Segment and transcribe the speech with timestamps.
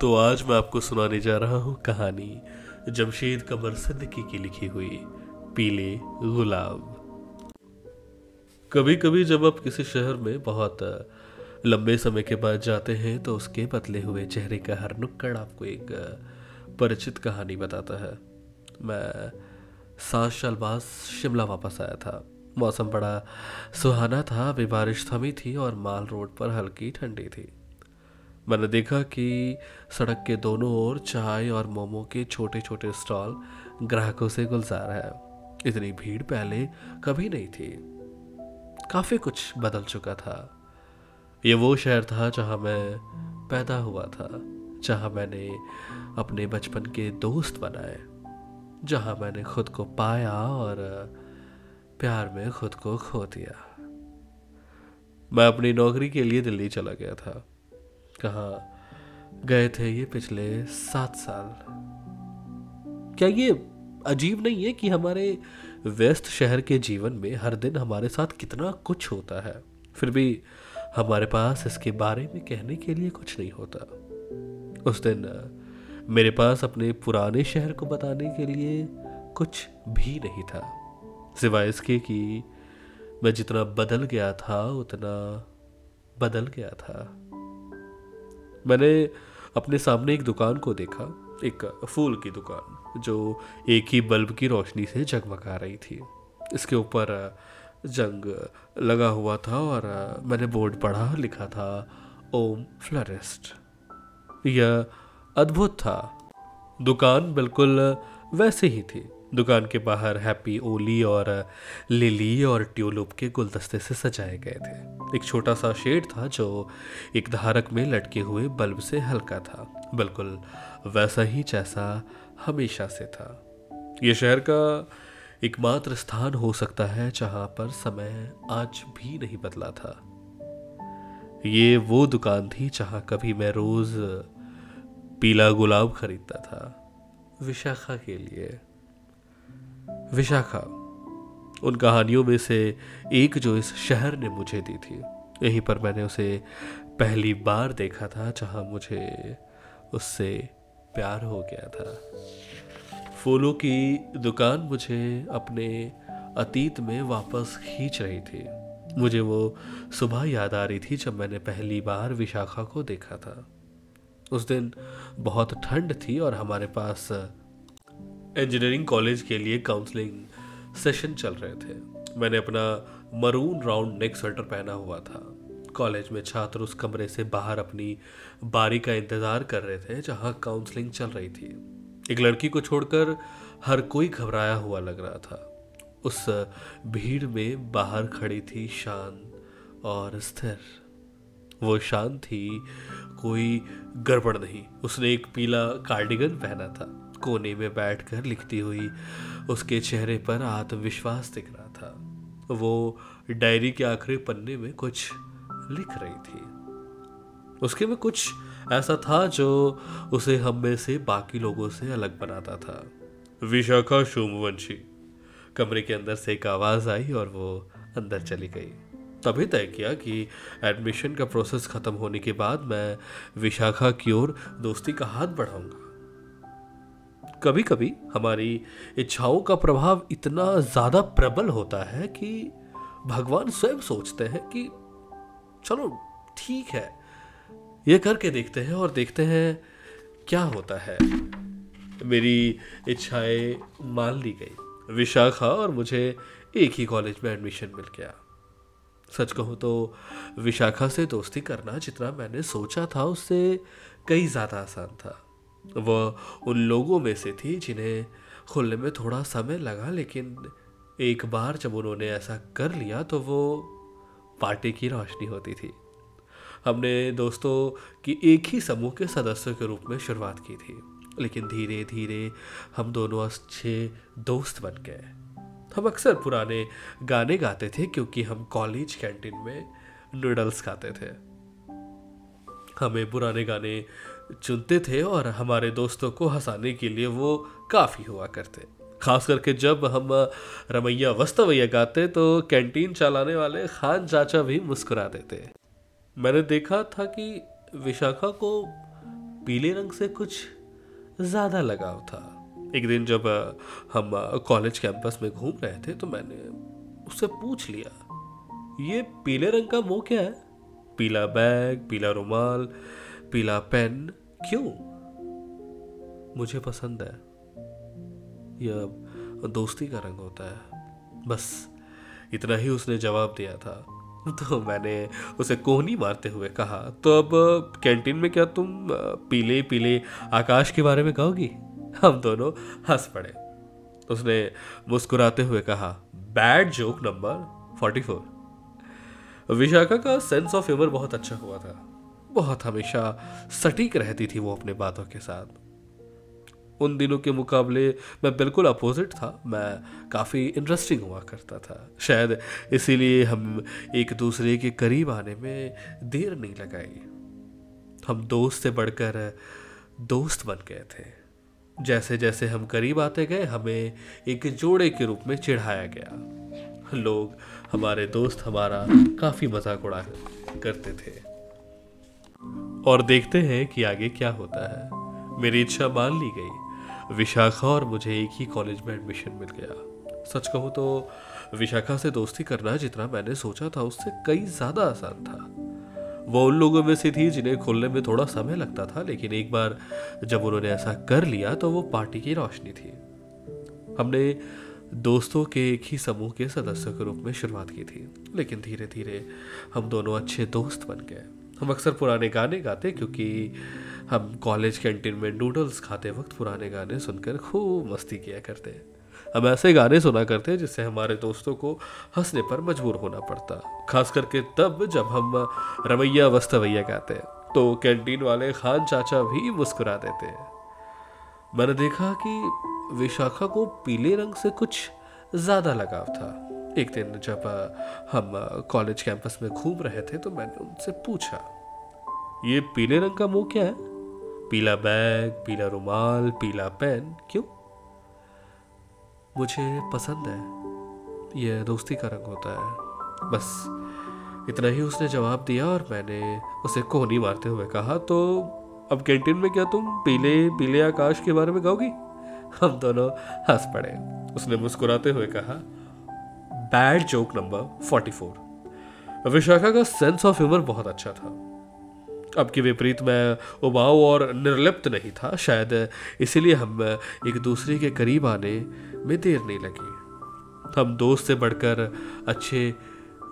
[0.00, 2.40] तो आज मैं आपको सुनाने जा रहा हूँ कहानी
[2.88, 4.98] जमशेद कमर सिद्दीकी की लिखी हुई,
[5.56, 6.82] पीले गुलाब
[8.72, 10.78] कभी कभी जब आप किसी शहर में बहुत
[11.66, 15.64] लंबे समय के बाद जाते हैं तो उसके बदले हुए चेहरे का हर नुक्कड़ आपको
[15.64, 15.92] एक
[16.80, 18.12] परिचित कहानी बताता है।
[18.82, 19.30] मैं
[20.12, 22.24] सात साल बाद शिमला वापस आया था।
[22.58, 23.26] मौसम बड़ा
[23.74, 27.52] सुहाना था, अभी बारिश थमी थी और माल रोड पर हल्की ठंडी थी।
[28.48, 29.58] मैंने देखा कि
[29.90, 33.42] सड़क के दोनों ओर चाय और मोमो के छोटे छोटे स्टॉल
[33.82, 36.68] ग्राहकों से गुलजार है। इतनी भीड़ पहले
[37.04, 37.72] कभी नहीं थी।
[38.90, 40.36] काफ़ी कुछ बदल चुका था।
[41.46, 42.98] ये वो शहर था जहाँ मैं
[43.48, 44.28] पैदा हुआ था,
[44.84, 45.48] जहाँ मैंने
[46.18, 47.98] अपने बचपन के दोस्त बनाए,
[48.84, 50.76] जहाँ मैंने खुद को पाया और
[52.00, 53.76] प्यार में खुद को खो दिया।
[55.32, 57.44] मैं अपनी नौकरी के लिए दिल्ली चला गया था।
[58.16, 58.78] कहा,
[59.44, 61.64] गए थे ये पिछले सात साल।
[63.18, 63.68] क्या ये
[64.06, 65.38] अजीब नहीं है कि हमारे
[65.86, 69.62] व्यस्त शहर के जीवन में हर दिन हमारे साथ कितना कुछ होता है?
[69.94, 70.42] फिर भी
[70.96, 73.78] हमारे पास इसके बारे में कहने के लिए कुछ नहीं होता।
[74.90, 75.50] उस दिन
[76.08, 78.88] मेरे पास अपने पुराने शहर को बताने के लिए
[79.34, 80.72] कुछ भी नहीं था।
[81.40, 82.44] सिवाय इसके कि
[83.24, 85.46] मैं जितना बदल गया था, उतना
[86.18, 87.16] बदल गया था।
[88.66, 89.10] मैंने
[89.56, 91.04] अपने सामने एक दुकान को देखा,
[91.44, 96.00] एक फूल की दुकान, जो एक ही बल्ब की रोशनी से जगमगा रही थी।
[96.54, 97.36] इसके ऊपर
[97.86, 98.48] जंग
[98.82, 101.90] लगा हुआ था और मैंने बोर्ड पढ़ा, लिखा था,
[102.34, 103.54] ओम फ्लरिस्ट।
[104.46, 104.86] यह
[105.36, 106.18] अद्भुत था।
[106.82, 107.96] दुकान बिल्कुल
[108.34, 111.50] वैसे ही थी। दुकान के बाहर हैप्पी ओली और
[111.90, 116.68] लिली और ट्यूलिप के गुलदस्ते से सजाए गए थे। एक छोटा सा शेड था जो
[117.16, 120.38] एक धारक में लटके हुए बल्ब से हल्का था। बिल्कुल
[120.86, 122.02] वैसा ही जैसा
[122.46, 123.42] हमेशा से था।
[124.04, 124.90] यह शहर का
[125.44, 130.02] एकमात्र स्थान हो सकता है जहाँ पर समय आज भी नहीं बदला था।
[131.46, 133.92] ये वो दुकान थी जहाँ कभी मैं रोज
[135.20, 136.82] पीला गुलाब खरीदता था।
[137.42, 138.60] विशाखा के लिए।
[140.14, 140.58] विशाखा,
[141.62, 142.76] उन कहानियों में से
[143.12, 145.02] एक जो इस शहर ने मुझे दी थी,
[145.46, 146.42] यहीं पर मैंने उसे
[147.00, 149.36] पहली बार देखा था जहाँ मुझे
[149.94, 150.48] उससे
[150.94, 151.94] प्यार हो गया था।
[153.16, 155.92] फूलों की दुकान मुझे अपने
[156.36, 158.44] अतीत में वापस खींच रही थी।
[159.00, 159.56] मुझे वो
[159.92, 163.46] सुबह याद आ रही थी जब मैंने पहली बार विशाखा को देखा था।
[164.32, 164.72] उस दिन
[165.18, 167.08] बहुत ठंड थी और हमारे पास
[168.36, 171.74] इंजीनियरिंग कॉलेज के लिए काउंसलिंग सेशन चल रहे थे।
[172.20, 172.64] मैंने अपना
[173.14, 175.20] मरून राउंड नेक स्वेटर पहना हुआ था।
[175.76, 177.96] कॉलेज में छात्र उस कमरे से बाहर अपनी
[178.44, 181.46] बारी का इंतज़ार कर रहे थे, जहाँ काउंसलिंग चल रही थी।
[182.10, 183.16] एक लड़की को छोड़कर
[183.66, 185.52] हर कोई घबराया हुआ लग रहा था।
[186.04, 186.24] उस
[186.86, 189.20] भीड़ में बाहर खड़ी थी शान
[189.84, 190.58] और स्थिर।
[191.62, 192.48] वो शान थी,
[193.20, 193.62] कोई
[193.96, 198.90] गड़बड़ नहीं। उसने एक पीला कार्डिगन पहना था। कोने में बैठकर लिखती हुई
[199.50, 201.94] उसके चेहरे पर आत्मविश्वास दिख रहा था।
[202.54, 202.98] वो
[203.30, 205.12] डायरी के आखिरी पन्ने में कुछ
[205.70, 206.40] लिख रही थी।
[207.62, 208.30] उसके में कुछ
[208.72, 209.80] ऐसा था जो
[210.12, 212.84] उसे हम में से बाकी लोगों से अलग बनाता था।
[213.46, 214.78] विशाखा सोमवंशी।
[215.56, 218.72] कमरे के अंदर से एक आवाज़ आई और वो अंदर चली गई।
[219.24, 220.28] तभी तय किया कि
[220.64, 222.98] एडमिशन का प्रोसेस खत्म होने के बाद मैं
[223.40, 225.85] विशाखा की ओर दोस्ती का हाथ बढ़ाऊँगा।
[227.42, 228.60] कभी कभी हमारी
[228.98, 232.52] इच्छाओं का प्रभाव इतना ज़्यादा प्रबल होता है कि
[233.06, 234.62] भगवान स्वयं सोचते हैं कि,
[235.64, 235.88] चलो,
[236.38, 236.90] ठीक है,
[237.88, 239.60] ये करके देखते हैं और देखते हैं
[240.28, 240.98] क्या होता है।
[242.04, 242.58] मेरी
[242.88, 246.16] इच्छाएँ मान ली गई। विशाखा और मुझे
[246.56, 248.12] एक ही कॉलेज में एडमिशन मिल गया।
[249.08, 249.94] सच कहूँ तो
[250.38, 253.60] विशाखा से दोस्ती करना जितना मैंने सोचा था, उससे
[254.08, 255.22] कई ज़्यादा आसान था।
[255.76, 258.06] वह उन लोगों में से थी जिन्हें
[258.48, 260.36] खुलने में थोड़ा समय लगा, लेकिन
[261.00, 263.40] एक बार जब उन्होंने ऐसा कर लिया तो वो
[264.40, 265.72] पार्टी की रोशनी होती थी।
[266.64, 267.70] हमने दोस्तों
[268.04, 270.80] की एक ही समूह के सदस्यों के रूप में शुरुआत की थी,
[271.20, 272.30] लेकिन धीरे धीरे
[272.76, 275.04] हम दोनों अच्छे दोस्त बन गए।
[275.76, 276.66] हम अक्सर पुराने
[277.02, 279.72] गाने गाते थे, क्योंकि हम कॉलेज कैंटीन में
[280.14, 281.14] नूडल्स खाते थे।
[282.80, 283.84] हमें पुराने गाने
[284.32, 287.36] चुनते थे और हमारे दोस्तों को हंसाने के लिए वो
[287.70, 288.66] काफ़ी हुआ करते।
[289.02, 290.08] खास करके जब हम
[290.70, 295.48] रमैया वस्तवैया गाते तो कैंटीन चलाने वाले खान चाचा भी मुस्कुरा देते।
[296.16, 297.28] मैंने देखा था कि
[297.76, 298.50] विशाखा को
[299.46, 300.38] पीले रंग से कुछ
[301.20, 302.22] ज़्यादा लगाव था।
[302.76, 303.26] एक दिन जब
[303.92, 304.10] हम
[304.46, 306.36] कॉलेज कैंपस में घूम रहे थे तो मैंने
[307.06, 307.90] उससे पूछ लिया,
[308.82, 310.34] ये पीले रंग का मुँह क्या है?
[310.98, 312.68] पीला बैग, पीला रुमाल
[313.32, 314.12] पीला पेन
[314.48, 314.62] क्यों?
[316.36, 317.14] मुझे पसंद है।
[318.66, 318.74] यह
[319.48, 320.60] दोस्ती का रंग होता है।
[321.26, 321.68] बस,
[322.34, 323.86] इतना ही उसने जवाब दिया था।
[324.28, 325.08] तो मैंने
[325.40, 327.30] उसे कोहनी मारते हुए कहा तो अब
[327.82, 328.88] कैंटीन में क्या तुम
[329.30, 330.02] पीले पीले
[330.32, 331.50] आकाश के बारे में कहोगी?
[332.02, 332.52] हम दोनों
[332.90, 333.32] हंस पड़े।
[334.10, 334.52] उसने
[334.88, 341.36] मुस्कुराते हुए कहा bad joke number forty four Vishakha का सेंस ऑफ़ ह्यूमर बहुत अच्छा
[341.36, 341.95] हुआ था।
[342.36, 343.04] बहुत हमेशा
[343.62, 345.46] सटीक रहती थी वो अपने बातों के साथ।
[346.82, 347.88] उन दिनों के मुकाबले
[348.24, 352.38] मैं बिल्कुल अपोजिट था। मैं काफ़ी इंटरेस्टिंग हुआ करता था। शायद
[352.72, 357.00] इसीलिए हम एक दूसरे के करीब आने में देर नहीं लगाई।
[358.08, 359.36] हम दोस्त से बढ़कर
[360.00, 361.04] दोस्त बन गए थे।
[361.82, 363.92] जैसे जैसे हम करीब आते गए, हमें
[364.28, 367.36] एक जोड़े के रूप में चिढ़ाया गया। लोग,
[367.72, 368.86] हमारे दोस्त हमारा
[369.20, 370.02] काफ़ी मज़ाक उड़ा
[370.62, 371.25] करते थे।
[372.86, 377.84] और देखते हैं कि आगे क्या होता है। मेरी इच्छा मान ली गई। विशाखा और
[377.84, 380.86] मुझे एक ही कॉलेज में एडमिशन मिल गया। सच कहूँ तो
[381.54, 385.38] विशाखा से दोस्ती करना जितना मैंने सोचा था उससे कई ज़्यादा आसान था।
[386.32, 389.50] वो उन लोगों में से थी जिन्हें खोलने में थोड़ा समय लगता था, लेकिन एक
[389.52, 389.76] बार
[390.24, 392.92] जब उन्होंने ऐसा कर लिया तो वो पार्टी की रोशनी थी।
[393.98, 394.38] हमने
[395.02, 398.86] दोस्तों के एक ही समूह के सदस्य के रूप में शुरुआत की थी, लेकिन धीरे
[398.86, 399.24] धीरे
[399.74, 401.24] हम दोनों अच्छे दोस्त बन गए।
[401.60, 403.52] हम अक्सर पुराने गाने गाते क्योंकि
[404.10, 408.82] हम कॉलेज कैंटीन में नूडल्स खाते वक्त पुराने गाने सुनकर खूब मस्ती किया करते हैं।
[409.36, 411.72] हम ऐसे गाने सुना करते हैं जिससे हमारे दोस्तों को
[412.16, 415.32] हंसने पर मजबूर होना पड़ता खास करके तब जब हम
[415.86, 417.14] रवैया वस्तवैया गाते
[417.54, 420.46] तो कैंटीन वाले खान चाचा भी मुस्कुरा देते हैं।
[421.54, 424.90] मैंने देखा कि विशाखा को पीले रंग से कुछ
[425.34, 426.28] ज़्यादा लगाव था।
[426.76, 427.42] एक दिन जब
[428.12, 428.32] हम
[428.70, 431.36] कॉलेज कैंपस में घूम रहे थे तो मैंने उनसे पूछा,
[432.44, 433.74] ये पीले रंग का मुँह क्या है?
[434.48, 437.42] पीला बैग, पीला रुमाल, पीला पेन, क्यों?
[439.38, 443.48] मुझे पसंद है। यह दोस्ती का रंग होता है। बस,
[444.48, 446.20] इतना ही उसने जवाब दिया और मैंने
[446.64, 448.18] उसे कोहनी मारते हुए कहा तो
[448.92, 451.88] अब कैंटीन में क्या तुम पीले पीले आकाश के बारे में कहोगी
[452.60, 453.08] हम दोनों
[453.48, 453.90] हंस पड़े।
[454.34, 455.54] उसने मुस्कुराते हुए कहा
[456.66, 461.28] bad joke number forty four Vishakha का सेंस ऑफ़ ह्यूमर बहुत अच्छा था।
[462.38, 463.36] अब के विपरीत मैं
[463.68, 465.88] उबाऊ और निर्लिप्त नहीं था, शायद
[466.20, 466.82] इसीलिए हम
[467.28, 468.54] एक दूसरे के करीब आने
[468.96, 471.92] में देर नहीं लगी। हम दोस्त से बढ़कर
[472.28, 472.74] अच्छे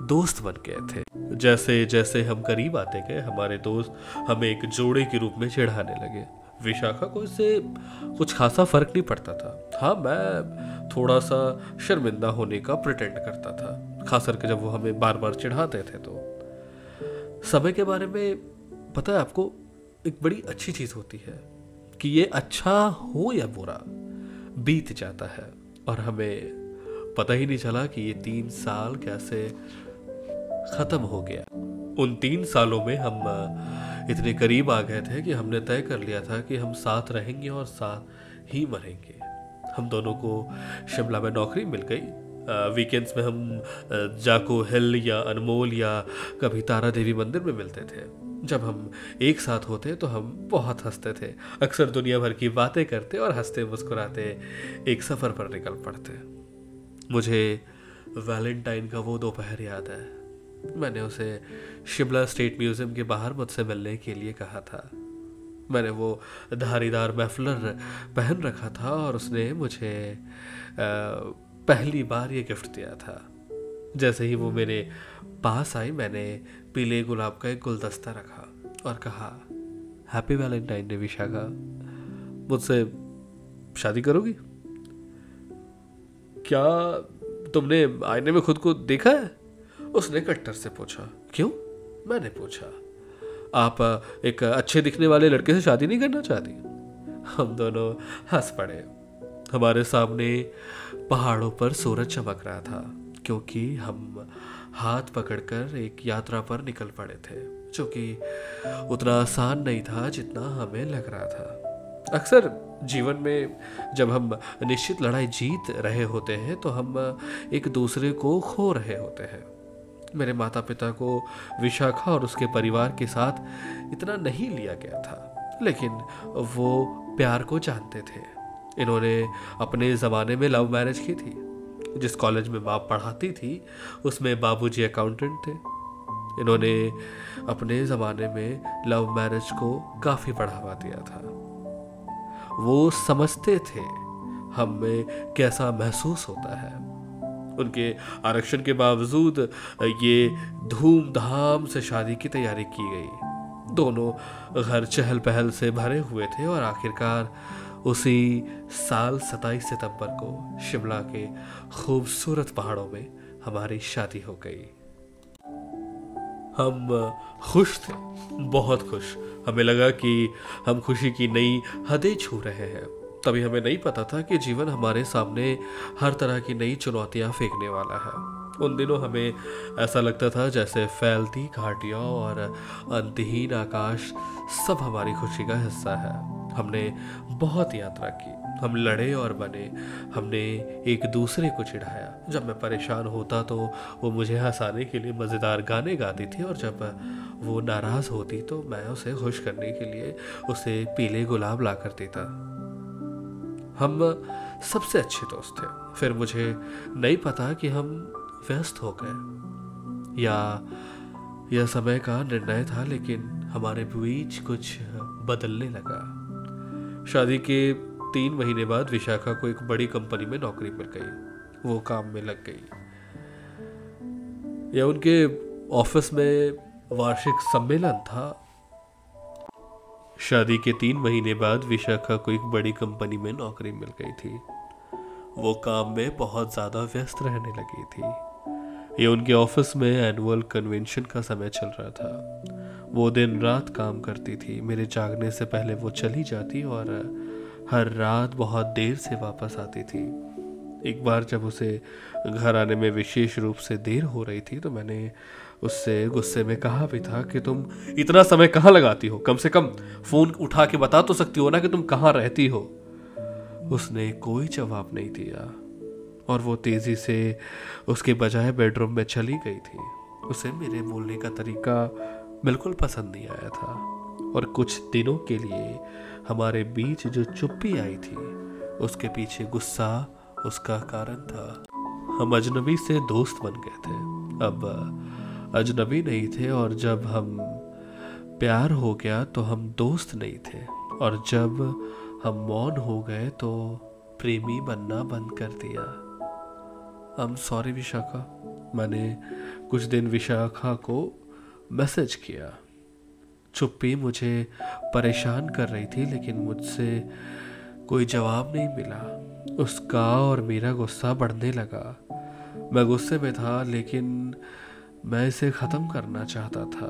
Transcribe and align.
दोस्त 0.03 0.43
बन 0.43 0.55
गए 0.67 0.79
थे। 0.91 1.03
जैसे 1.37 1.85
जैसे 1.85 2.23
हम 2.23 2.43
करीब 2.43 2.77
आते 2.77 3.01
गए, 3.01 3.21
हमारे 3.21 3.59
दोस्त 3.59 3.93
हमें 4.17 4.49
एक 4.51 4.69
जोड़े 4.69 5.05
के 5.05 5.19
रूप 5.19 5.35
में 5.39 5.49
चिढ़ाने 5.49 5.95
लगे। 5.95 6.44
विशाखा 6.63 7.07
को 7.07 7.23
इससे 7.23 7.63
कुछ 8.19 8.35
खासा 8.35 8.65
फ़र्क 8.65 8.89
नहीं 8.89 9.03
पड़ता 9.03 9.33
था। 9.33 9.71
हाँ 9.83 9.95
मैं 9.95 10.89
थोड़ा 10.97 11.19
सा 11.19 11.61
शर्मिंदा 11.81 12.29
होने 12.29 12.61
का 12.61 12.75
प्रिटेंड 12.75 13.15
करता 13.15 13.53
था 13.53 14.05
खास 14.05 14.27
करके 14.27 14.49
जब 14.49 14.63
वो 14.63 14.69
हमें 14.69 15.01
बार 15.01 15.17
बार 15.17 15.35
चिढ़ाते 15.35 15.79
थे 15.79 15.99
तो। 15.99 16.21
समय 17.45 17.73
के 17.73 17.85
बारे 17.85 18.07
में 18.07 18.37
पता 18.97 19.13
है 19.13 19.19
आपको, 19.19 19.53
एक 20.07 20.19
बड़ी 20.23 20.43
अच्छी 20.49 20.73
चीज़ 20.73 20.95
होती 20.95 21.23
है 21.27 21.41
कि 22.01 22.09
ये 22.09 22.25
अच्छा 22.25 22.81
हो 22.81 23.33
या 23.33 23.47
बुरा, 23.47 23.81
बीत 24.59 24.93
जाता 24.93 25.27
है। 25.27 25.53
और 25.89 25.99
हमें 25.99 26.65
पता 27.19 27.33
ही 27.33 27.47
नहीं 27.47 27.59
चला 27.59 27.87
कि 27.87 28.03
ये 28.03 28.13
तीन 28.13 28.49
साल 28.49 28.97
कैसे 28.97 29.49
खत्म 30.77 30.99
हो 30.99 31.23
गया। 31.23 31.45
उन 32.03 32.19
तीन 32.23 32.45
सालों 32.45 32.85
में 32.85 32.97
हम 32.97 33.23
इतने 34.11 34.35
करीब 34.35 34.71
आ 34.71 34.81
गए 34.83 35.01
थे 35.01 35.23
कि 35.23 35.33
हमने 35.33 35.61
तय 35.61 35.83
कर 35.83 35.99
लिया 35.99 36.21
था 36.21 36.41
कि 36.41 36.57
हम 36.57 36.73
साथ 36.73 37.13
रहेंगे 37.13 37.49
और 37.49 37.65
साथ 37.65 38.55
ही 38.55 38.67
मरेंगे। 38.67 39.19
हम 39.77 39.89
दोनों 39.89 40.15
को 40.15 40.53
शिमला 40.97 41.21
में 41.21 41.31
नौकरी 41.31 41.65
मिल 41.65 41.83
गई। 41.83 42.01
वीकेंड्स 42.75 43.17
में 43.17 43.23
हम 43.25 43.63
जाको 44.19 44.63
हिल 44.63 45.03
या 45.07 45.19
अनमोल 45.21 45.73
या 45.73 46.01
कभी 46.41 46.63
तारा 46.63 46.91
देवी 46.91 47.15
मंदिर 47.15 47.43
में 47.43 47.53
मिलते 47.53 47.81
थे। 47.81 48.03
जब 48.47 48.61
हम 48.61 48.91
एक 49.23 49.41
साथ 49.41 49.61
होते 49.61 49.95
तो 49.95 50.07
हम 50.07 50.49
बहुत 50.51 50.85
हँसते 50.85 51.13
थे। 51.13 51.33
अक्सर 51.63 51.91
दुनिया 51.91 52.19
भर 52.19 52.33
की 52.33 52.49
बातें 52.49 52.85
करते 52.87 53.19
और 53.19 53.33
हँसते 53.33 53.65
मुस्कुराते 53.65 54.39
एक 54.89 55.03
सफ़र 55.03 55.31
पर 55.31 55.49
निकल 55.49 55.71
पड़ते। 55.71 56.19
मुझे 57.15 57.61
वैलेंटाइन 58.19 58.89
का 58.89 58.99
वो 58.99 59.19
दोपहर 59.19 59.63
याद 59.63 59.89
है। 59.89 60.24
मैंने 60.77 61.01
उसे 61.01 61.41
शिमला 61.87 62.25
स्टेट 62.25 62.59
म्यूज़ियम 62.59 62.95
के 62.95 63.03
बाहर 63.03 63.33
मुझसे 63.33 63.65
मिलने 63.65 63.97
के 63.97 64.15
लिए 64.15 64.33
कहा 64.33 64.61
था। 64.61 64.91
मैंने 65.71 65.91
वो 65.91 66.21
धारीदार 66.55 67.17
महफलर 67.17 67.79
पहन 68.17 68.43
रखा 68.43 68.69
था 68.71 68.91
और 68.91 69.17
उसने 69.17 69.53
मुझे 69.53 70.19
पहली 71.69 72.03
बार 72.03 72.33
ये 72.33 72.43
गिफ्ट 72.43 72.67
दिया 72.67 72.95
था। 72.95 73.21
जैसे 73.97 74.27
ही 74.27 74.35
वो 74.35 74.51
मेरे 74.51 74.91
पास 75.45 75.77
आई, 75.77 75.91
मैंने 75.91 76.41
पीले 76.75 77.03
गुलाब 77.03 77.39
का 77.43 77.49
एक 77.49 77.61
गुलदस्ता 77.61 78.11
रखा 78.11 78.49
और 78.91 78.97
कहा 78.97 79.29
हैप्पी 80.13 80.37
वैलेंटाइन 80.37 80.89
डे 80.89 80.97
विशाखा 80.97 81.47
मुझसे 82.49 82.85
शादी 83.77 84.03
करोगी? 84.03 84.35
क्या 86.47 86.65
तुमने 87.55 88.01
आईने 88.05 88.33
में 88.33 88.41
खुद 88.43 88.59
को 88.59 88.75
देखा 88.75 89.11
है? 89.11 89.44
उसने 89.95 90.21
कट्टर 90.21 90.53
से 90.53 90.69
पूछा, 90.69 91.09
क्यों? 91.35 91.49
मैंने 92.07 92.29
पूछा, 92.29 92.67
आप 93.55 93.77
एक 94.25 94.43
अच्छे 94.45 94.81
दिखने 94.83 95.07
वाले 95.07 95.29
लड़के 95.29 95.55
से 95.55 95.61
शादी 95.61 95.87
नहीं 95.87 96.01
करना 96.01 96.21
चाहती? 96.21 96.51
हम 97.27 97.55
दोनों 97.57 97.93
हंस 98.33 98.51
पड़े। 98.59 98.85
हमारे 99.53 99.85
सामने 99.85 100.29
पहाड़ों 101.11 101.51
पर 101.51 101.73
सूरज 101.73 102.07
चमक 102.07 102.43
रहा 102.47 102.61
था, 102.61 102.83
क्योंकि 103.27 103.75
हम 103.77 104.29
हाथ 104.75 105.13
पकड़कर 105.15 105.77
एक 105.79 106.07
यात्रा 106.07 106.41
पर 106.41 106.63
निकल 106.63 106.87
पड़े 106.87 107.15
थे, 107.25 107.41
जो 107.71 107.85
कि 107.87 108.19
उतना 108.91 109.21
आसान 109.21 109.63
नहीं 109.63 109.83
था 109.83 110.09
जितना 110.09 110.49
हमें 110.57 110.85
लग 110.85 111.09
रहा 111.09 111.27
था। 111.27 111.61
अक्सर 112.15 112.51
जीवन 112.85 113.17
में 113.17 113.57
जब 113.97 114.11
हम 114.11 114.39
निश्चित 114.63 115.03
लड़ाई 115.03 115.27
जीत 115.27 115.71
रहे 115.79 116.03
होते 116.05 116.33
हैं 116.37 116.61
तो 116.61 116.69
हम 116.69 117.19
एक 117.53 117.69
दूसरे 117.69 118.13
को 118.13 118.39
खो 118.41 118.73
रहे 118.73 118.97
होते 118.97 119.23
हैं। 119.23 119.43
मेरे 120.15 120.33
माता 120.33 120.61
पिता 120.61 120.91
को 120.91 121.23
विशाखा 121.61 122.13
और 122.13 122.25
उसके 122.25 122.47
परिवार 122.47 122.97
के 122.99 123.07
साथ 123.07 123.93
इतना 123.93 124.17
नहीं 124.17 124.51
लिया 124.51 124.75
गया 124.75 125.03
था, 125.03 125.59
लेकिन 125.63 125.91
वो 126.57 126.85
प्यार 127.17 127.43
को 127.43 127.59
जानते 127.59 128.01
थे। 128.01 128.23
इन्होंने 128.83 129.27
अपने 129.61 129.95
ज़माने 129.97 130.37
में 130.37 130.49
लव 130.49 130.73
मैरिज 130.73 130.99
की 130.99 131.15
थी। 131.15 131.35
जिस 131.99 132.15
कॉलेज 132.17 132.49
में 132.49 132.65
बाप 132.65 132.87
पढ़ाती 132.91 133.33
थी, 133.33 133.65
उसमें 134.07 134.41
बाबूजी 134.41 134.83
अकाउंटेंट 134.83 135.39
थे। 135.47 135.51
इन्होंने 136.41 136.93
अपने 137.49 137.85
ज़माने 137.87 138.29
में 138.29 138.63
लव 138.87 139.11
मैरिज 139.11 139.51
को 139.53 140.01
काफ़ी 140.05 140.33
बढ़ावा 140.33 140.75
दिया 140.75 140.99
था। 141.01 141.21
वो 142.65 142.91
समझते 142.91 143.59
थे 143.59 143.81
हम 144.55 144.79
में 144.83 145.33
कैसा 145.37 145.71
महसूस 145.71 146.29
होता 146.29 146.61
है। 146.61 146.84
उनके 147.59 147.97
आरक्षण 148.25 148.63
के 148.63 148.73
बावजूद 148.73 149.51
ये 150.03 150.29
धूमधाम 150.69 151.67
से 151.67 151.81
शादी 151.81 152.17
की 152.17 152.29
तैयारी 152.29 152.65
की 152.65 152.91
गई। 152.91 153.09
दोनों 153.75 154.63
घर 154.63 154.85
चहल 154.85 155.19
पहल 155.19 155.51
से 155.51 155.71
भरे 155.71 155.99
हुए 155.99 156.27
थे 156.27 156.47
और 156.47 156.63
आखिरकार 156.63 157.35
उसी 157.87 158.45
साल 158.71 159.19
27 159.19 159.69
सितंबर 159.69 160.07
को 160.07 160.59
शिमला 160.61 161.01
के 161.01 161.27
खूबसूरत 161.71 162.51
पहाड़ों 162.51 162.89
में 162.89 163.07
हमारी 163.45 163.79
शादी 163.79 164.21
हो 164.21 164.41
गई। 164.47 164.71
हम 166.59 166.89
खुश 167.43 167.79
थे, 167.79 167.93
बहुत 168.33 168.91
खुश। 168.91 169.17
हमें 169.49 169.65
लगा 169.65 169.91
कि 169.91 170.31
हम 170.67 170.81
खुशी 170.81 171.11
की 171.11 171.29
नई 171.29 171.61
हदें 171.89 172.15
छू 172.17 172.41
रहे 172.41 172.69
हैं। 172.71 173.04
तभी 173.25 173.43
हमें 173.43 173.61
नहीं 173.61 173.79
पता 173.79 174.05
था 174.05 174.21
कि 174.21 174.39
जीवन 174.39 174.69
हमारे 174.69 175.05
सामने 175.05 175.59
हर 176.01 176.13
तरह 176.13 176.39
की 176.39 176.55
नई 176.55 176.75
चुनौतियाँ 176.75 177.31
फेंकने 177.33 177.69
वाला 177.69 177.99
है। 178.05 178.13
उन 178.65 178.77
दिनों 178.77 179.01
हमें 179.03 179.35
ऐसा 179.79 180.01
लगता 180.01 180.31
था 180.31 180.49
जैसे 180.49 180.87
फैलती 180.87 181.45
घाटियाँ 181.47 182.01
और 182.01 182.39
अंतहीन 182.93 183.55
आकाश 183.55 184.13
सब 184.67 184.79
हमारी 184.81 185.13
खुशी 185.13 185.49
का 185.49 185.59
हिस्सा 185.61 185.97
है। 185.97 186.13
हमने 186.55 186.93
बहुत 187.31 187.75
यात्रा 187.75 188.09
की। 188.09 188.33
हम 188.59 188.77
लड़े 188.77 189.13
और 189.15 189.33
बने। 189.33 189.65
हमने 190.15 190.39
एक 190.87 191.07
दूसरे 191.07 191.49
को 191.49 191.65
चिढ़ाया। 191.65 192.13
जब 192.31 192.47
मैं 192.47 192.59
परेशान 192.61 193.07
होता 193.07 193.43
तो 193.43 193.57
वो 194.03 194.11
मुझे 194.11 194.39
हंसाने 194.39 194.85
के 194.85 194.99
लिए 194.99 195.13
मज़ेदार 195.13 195.63
गाने 195.63 195.97
गाती 195.97 196.27
थी 196.27 196.43
और 196.43 196.57
जब 196.57 196.89
वो 197.43 197.61
नाराज़ 197.61 198.11
होती 198.11 198.43
तो 198.43 198.63
मैं 198.63 198.85
उसे 198.87 199.15
खुश 199.15 199.39
करने 199.39 199.71
के 199.73 199.93
लिए 199.93 200.17
उसे 200.51 200.85
पीले 200.97 201.25
गुलाब 201.25 201.63
ला 201.63 201.75
कर 201.75 201.95
देता 201.99 202.21
हम 203.79 204.23
सबसे 204.63 204.99
अच्छे 204.99 205.27
दोस्त 205.27 205.63
थे 205.63 205.95
फिर 205.95 206.13
मुझे 206.13 206.57
नहीं 206.89 207.17
पता 207.17 207.53
कि 207.53 207.69
हम 207.69 208.13
व्यस्त 208.49 208.83
हो 208.83 208.99
गए। 209.03 209.45
या 210.23 210.63
यह 211.53 211.67
समय 211.67 211.99
का 211.99 212.23
निर्णय 212.23 212.65
था, 212.65 212.85
लेकिन 212.85 213.21
हमारे 213.27 213.85
बीच 213.85 214.39
कुछ 214.39 214.79
बदलने 215.03 215.69
लगा। 215.69 216.25
शादी 217.13 217.39
के 217.39 217.73
तीन 218.13 218.33
महीने 218.33 218.65
बाद 218.65 218.91
विशाखा 218.91 219.33
को 219.33 219.49
एक 219.49 219.63
बड़ी 219.63 219.87
कंपनी 219.87 220.27
में 220.27 220.39
नौकरी 220.39 220.71
मिल 220.71 220.87
गई। 220.97 221.35
वो 221.69 221.81
काम 221.81 222.07
में 222.07 222.23
लग 222.23 222.45
गई। 222.45 222.65
या 224.79 224.87
उनके 224.87 225.27
ऑफ़िस 225.69 226.15
में 226.15 226.53
वार्षिक 226.93 227.35
सम्मेलन 227.41 227.93
था। 227.93 228.44
शादी 230.21 230.57
के 230.59 230.73
तीन 230.73 230.97
महीने 230.97 231.33
बाद 231.35 231.65
विशाखा 231.65 232.17
को 232.17 232.33
एक 232.33 232.41
बड़ी 232.41 232.73
कंपनी 232.73 233.17
में 233.17 233.33
नौकरी 233.33 233.73
मिल 233.73 233.89
गई 234.01 234.13
थी। 234.13 234.35
वो 235.39 235.55
काम 235.55 235.95
में 235.97 236.17
बहुत 236.17 236.53
ज़्यादा 236.55 236.83
व्यस्त 236.85 237.23
रहने 237.23 237.51
लगी 237.51 237.85
थी। 237.85 238.03
ये 239.03 239.07
उनके 239.07 239.33
ऑफ़िस 239.33 239.77
में 239.77 239.91
एनुअल 239.91 240.43
कन्वेंशन 240.43 241.03
का 241.03 241.21
समय 241.21 241.49
चल 241.49 241.73
रहा 241.81 241.91
था। 241.91 242.91
वो 242.93 243.11
दिन 243.11 243.41
रात 243.41 243.69
काम 243.69 244.01
करती 244.01 244.37
थी। 244.37 244.61
मेरे 244.61 244.87
जागने 244.87 245.31
से 245.31 245.45
पहले 245.45 245.75
वो 245.75 245.91
चली 245.91 246.23
जाती 246.23 246.63
और 246.63 246.91
हर 247.71 247.93
रात 247.93 248.35
बहुत 248.35 248.67
देर 248.67 248.95
से 248.97 249.15
वापस 249.15 249.57
आती 249.61 249.83
थी। 249.83 250.05
एक 250.91 251.05
बार 251.05 251.25
जब 251.25 251.45
उसे 251.45 251.81
घर 252.27 252.57
आने 252.57 252.75
में 252.75 252.91
विशेष 252.91 253.39
रूप 253.39 253.57
से 253.57 253.77
देर 253.77 254.03
हो 254.05 254.23
रही 254.23 254.41
थी 254.41 254.59
तो 254.61 254.71
मैंने 254.71 255.13
उससे 255.63 256.07
गुस्से 256.07 256.45
में 256.45 256.57
कहा 256.57 256.87
भी 256.87 257.01
था 257.01 257.23
कि 257.23 257.41
तुम 257.41 257.67
इतना 257.99 258.23
समय 258.23 258.47
कहाँ 258.47 258.73
लगाती 258.73 259.07
हो? 259.07 259.19
कम 259.19 259.37
से 259.37 259.49
कम 259.49 259.67
फ़ोन 260.11 260.31
उठा 260.31 260.67
के 260.67 260.77
बता 260.77 261.03
तो 261.03 261.15
सकती 261.15 261.41
हो 261.41 261.51
ना 261.51 261.59
कि 261.59 261.69
तुम 261.69 261.83
कहाँ 261.83 262.13
रहती 262.13 262.47
हो? 262.47 262.71
उसने 263.73 264.13
कोई 264.13 264.47
जवाब 264.47 264.91
नहीं 264.95 265.11
दिया। 265.11 265.53
और 266.35 266.41
वो 266.41 266.57
तेज़ी 266.57 266.97
से 266.97 267.39
उसके 267.89 268.15
बजाय 268.15 268.53
बेडरूम 268.53 268.93
में 268.93 269.05
चली 269.05 269.33
गई 269.33 269.57
थी। 269.57 269.79
उसे 270.27 270.53
मेरे 270.53 270.83
बोलने 270.83 271.17
का 271.17 271.29
तरीका 271.29 271.97
बिल्कुल 272.45 272.73
पसंद 272.73 273.13
नहीं 273.17 273.29
आया 273.29 273.49
था। 273.49 273.91
और 274.37 274.45
कुछ 274.45 274.81
दिनों 274.81 275.19
के 275.19 275.39
लिए 275.39 275.79
हमारे 276.29 276.65
बीच 276.65 277.07
जो 277.07 277.25
चुप्पी 277.25 277.79
आई 277.79 277.97
थी, 277.97 278.17
उसके 278.77 279.09
पीछे 279.09 279.45
गुस्सा 279.45 280.21
उसका 280.47 280.79
कारण 280.79 281.15
था। 281.15 281.65
हम 282.15 282.37
अजनबी 282.37 282.77
से 282.77 283.01
दोस्त 283.01 283.37
बन 283.45 283.51
गए 283.51 283.77
थे। 283.87 284.15
अब 284.47 284.61
अजनबी 285.55 286.03
नहीं 286.03 286.29
थे 286.29 286.51
और 286.51 286.75
जब 286.75 287.07
हम 287.07 287.39
प्यार 288.39 288.71
हो 288.71 288.95
गया 288.95 289.25
तो 289.25 289.43
हम 289.43 289.75
दोस्त 289.79 290.15
नहीं 290.15 290.39
थे। 290.39 290.67
और 290.95 291.23
जब 291.29 291.61
हम 292.25 292.35
मौन 292.35 292.77
हो 292.77 293.03
गए 293.03 293.29
तो 293.29 293.77
प्रेमी 294.21 294.61
बनना 294.61 295.03
बंद 295.03 295.39
कर 295.39 295.47
दिया। 295.47 295.85
हम 297.23 297.35
सॉरी 297.35 297.73
विशाखा। 297.73 298.41
मैंने 298.75 299.17
कुछ 299.71 299.83
दिन 299.83 300.07
विशाखा 300.07 300.75
को 300.75 301.27
मैसेज 301.73 302.15
किया। 302.15 302.55
चुप्पी 303.55 303.95
मुझे 303.95 304.47
परेशान 304.63 305.49
कर 305.49 305.69
रही 305.69 305.87
थी, 305.87 306.11
लेकिन 306.11 306.37
मुझसे 306.37 307.09
कोई 307.89 308.05
जवाब 308.05 308.53
नहीं 308.57 308.69
मिला। 308.69 309.21
उसका 309.59 310.21
और 310.21 310.41
मेरा 310.41 310.73
गुस्सा 310.73 311.15
बढ़ने 311.15 311.53
लगा। 311.53 311.97
मैं 312.73 312.87
गुस्से 312.87 313.19
में 313.19 313.33
था, 313.33 313.63
लेकिन 313.63 314.35
मैं 315.05 315.27
इसे 315.29 315.51
ख़त्म 315.51 315.89
करना 315.89 316.25
चाहता 316.25 316.65
था। 316.65 316.89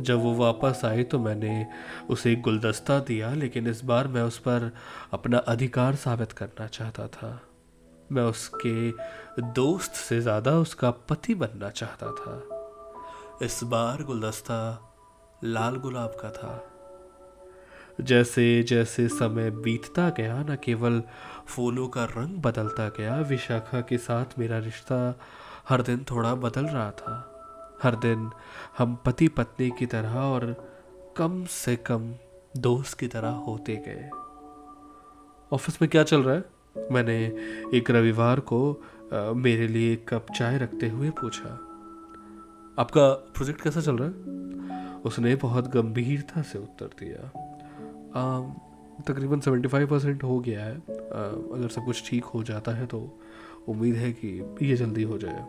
जब 0.00 0.22
वो 0.22 0.34
वापस 0.34 0.80
आई 0.84 1.02
तो 1.02 1.18
मैंने 1.18 1.66
उसे 2.10 2.32
एक 2.32 2.42
गुलदस्ता 2.42 2.98
दिया, 2.98 3.34
लेकिन 3.34 3.66
इस 3.66 3.84
बार 3.84 4.08
मैं 4.08 4.22
उस 4.22 4.38
पर 4.38 4.70
अपना 5.12 5.38
अधिकार 5.38 5.94
साबित 5.94 6.32
करना 6.32 6.66
चाहता 6.66 7.06
था। 7.06 7.40
मैं 8.12 8.22
उसके 8.22 8.90
दोस्त 9.42 9.92
से 9.92 10.20
ज़्यादा 10.20 10.56
उसका 10.58 10.90
पति 10.90 11.34
बनना 11.34 11.70
चाहता 11.70 12.10
था। 12.12 13.46
इस 13.46 13.60
बार 13.64 14.02
गुलदस्ता 14.02 14.58
लाल 15.44 15.76
गुलाब 15.76 16.16
का 16.20 16.30
था। 16.30 16.64
जैसे 18.00 18.62
जैसे 18.62 19.08
समय 19.08 19.50
बीतता 19.50 20.08
गया, 20.10 20.42
न 20.42 20.56
केवल 20.64 21.02
फूलों 21.46 21.88
का 21.88 22.04
रंग 22.04 22.38
बदलता 22.38 22.88
गया, 22.88 23.16
विशाखा 23.20 23.80
के 23.80 23.98
साथ 23.98 24.38
मेरा 24.38 24.58
रिश्ता 24.58 24.98
हर 25.68 25.82
दिन 25.82 26.04
थोड़ा 26.10 26.34
बदल 26.34 26.66
रहा 26.66 26.90
था। 26.90 27.14
हर 27.82 27.96
दिन 27.96 28.30
हम 28.78 28.94
पति 29.06 29.28
पत्नी 29.28 29.70
की 29.70 29.86
तरह 29.86 30.14
और 30.14 30.44
कम 31.16 31.44
से 31.44 31.76
कम 31.76 32.14
दोस्त 32.56 32.98
की 32.98 33.08
तरह 33.08 33.28
होते 33.28 33.76
गए। 33.76 34.08
ऑफ़िस 35.52 35.82
में 35.82 35.90
क्या 35.90 36.02
चल 36.02 36.22
रहा 36.22 36.34
है? 36.34 36.44
मैंने 36.92 37.16
एक 37.74 37.90
रविवार 37.90 38.40
को 38.40 38.82
आ, 39.14 39.32
मेरे 39.32 39.66
लिए 39.68 39.92
एक 39.92 40.08
कप 40.08 40.26
चाय 40.36 40.58
रखते 40.58 40.88
हुए 40.88 41.10
पूछा। 41.10 41.50
आपका 42.78 43.08
प्रोजेक्ट 43.08 43.60
कैसा 43.60 43.80
चल 43.80 43.96
रहा 43.96 44.08
है? 44.08 45.00
उसने 45.00 45.34
बहुत 45.36 45.68
गंभीरता 45.68 46.42
से 46.42 46.58
उत्तर 46.58 46.86
दिया। 46.86 47.30
तकरीबन 49.08 49.40
सेवेंटी 49.40 49.68
फाइव 49.68 49.86
परसेंट 49.86 50.22
हो 50.22 50.38
गया 50.40 50.64
है। 50.64 50.74
आ, 50.74 50.78
अगर 51.56 51.68
सब 51.68 51.84
कुछ 51.84 52.08
ठीक 52.08 52.24
हो 52.24 52.42
जाता 52.42 52.72
है 52.72 52.86
तो 52.86 53.00
उम्मीद 53.68 53.94
है 53.94 54.12
कि 54.12 54.28
ये 54.62 54.76
जल्दी 54.76 55.02
हो 55.02 55.18
जाए। 55.18 55.44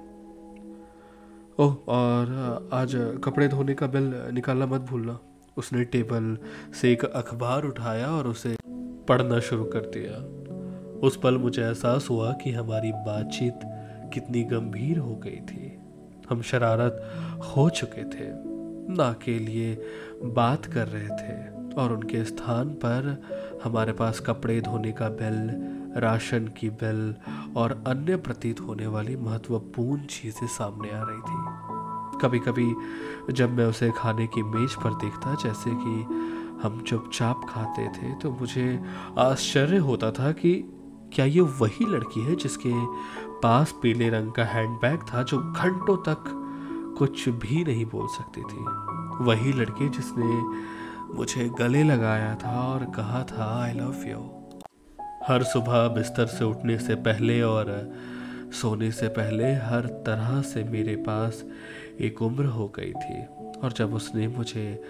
ओह, 1.60 1.74
और 1.88 2.70
आज 2.74 2.92
कपड़े 3.24 3.48
धोने 3.48 3.74
का 3.74 3.88
बिल 3.88 4.12
निकालना 4.34 4.66
मत 4.66 4.82
भूलना। 4.82 5.20
उसने 5.58 5.84
टेबल 5.84 6.38
से 6.82 6.92
एक 6.92 7.06
अखबार 7.06 7.66
उठाया 7.66 8.08
और 8.08 8.28
उसे 8.28 8.56
पढ़ना 9.08 9.40
शुरू 9.40 9.64
कर 9.66 9.90
दिया। 9.96 10.18
उस 11.00 11.18
पल 11.18 11.38
मुझे 11.38 11.62
एहसास 11.62 12.08
हुआ 12.10 12.32
कि 12.34 12.52
हमारी 12.52 12.92
बातचीत 12.92 13.60
कितनी 14.14 14.44
गंभीर 14.44 14.98
हो 14.98 15.16
गई 15.16 15.40
थी। 15.42 15.74
हम 16.30 16.42
शरारत 16.42 17.02
हो 17.48 17.70
चुके 17.70 18.04
थे, 18.04 18.30
ना 18.94 19.12
के 19.26 19.38
लिए 19.40 19.76
बात 20.24 20.66
कर 20.66 20.88
रहे 20.88 21.10
थे, 21.10 21.36
और 21.76 21.94
उनके 21.94 22.24
स्थान 22.26 22.70
पर 22.86 23.22
हमारे 23.64 23.94
पास 23.94 24.20
कपड़े 24.20 24.60
धोने 24.62 24.92
का 24.92 25.10
बिल 25.10 25.50
राशन 25.98 26.48
की 26.58 26.70
बिल 26.82 27.16
और 27.58 27.84
अन्य 27.88 28.16
प्रतीत 28.18 28.62
होने 28.62 28.88
वाली 28.88 29.16
महत्वपूर्ण 29.16 30.06
चीज़ें 30.06 30.48
सामने 30.48 30.92
आ 30.92 31.04
रही 31.04 31.20
थी। 31.20 32.20
कभी 32.22 32.39
कभी 32.39 33.34
जब 33.34 33.58
मैं 33.58 33.66
उसे 33.66 33.92
खाने 33.98 34.27
की 34.27 34.44
मेज 34.44 34.75
पर 34.75 34.94
देखता, 34.94 35.36
जैसे 35.36 35.72
कि 35.74 36.04
हम 36.63 36.82
चुपचाप 36.88 37.42
खाते 37.50 37.88
थे 37.88 38.13
तो 38.13 38.32
मुझे 38.32 38.80
आश्चर्य 39.20 39.77
होता 39.77 40.12
था 40.12 40.32
कि 40.32 40.54
क्या 41.13 41.25
ये 41.25 41.42
वही 41.60 41.86
लड़की 41.86 42.22
है 42.22 42.36
जिसके 42.36 42.72
पास 43.42 43.74
पीले 43.82 44.10
रंग 44.10 44.32
का 44.32 44.44
हैंडबैग 44.46 45.04
था 45.13 45.24
जो 45.24 45.38
घंटों 45.39 45.98
तक 45.98 46.24
कुछ 46.98 47.27
भी 47.30 47.63
नहीं 47.63 47.86
बोल 47.86 48.08
सकती 48.08 48.42
थी। 48.42 48.63
वही 49.24 49.54
लड़की 49.54 49.89
जिसने 49.89 50.42
मुझे 51.16 51.50
गले 51.60 51.84
लगाया 51.84 52.36
था 52.36 52.60
और 52.63 52.86
कहा 52.96 53.24
था 53.24 53.46
आई 53.63 53.74
लव 53.74 54.04
यू 54.08 54.18
हर 55.27 55.43
सुबह 55.43 55.88
बिस्तर 55.88 56.25
से 56.25 56.43
उठने 56.46 56.77
से 56.79 56.96
पहले 56.96 57.41
और 57.41 57.69
सोने 58.53 58.91
से 58.91 59.07
पहले 59.07 59.53
हर 59.53 59.86
तरह 60.05 60.41
से 60.41 60.63
मेरे 60.63 60.96
पास 60.96 61.43
एक 62.00 62.22
उम्र 62.22 62.46
हो 62.46 62.67
गई 62.75 62.91
थी। 62.93 63.24
और 63.60 63.74
जब 63.74 63.93
उसने 63.93 64.27
मुझे 64.27 64.84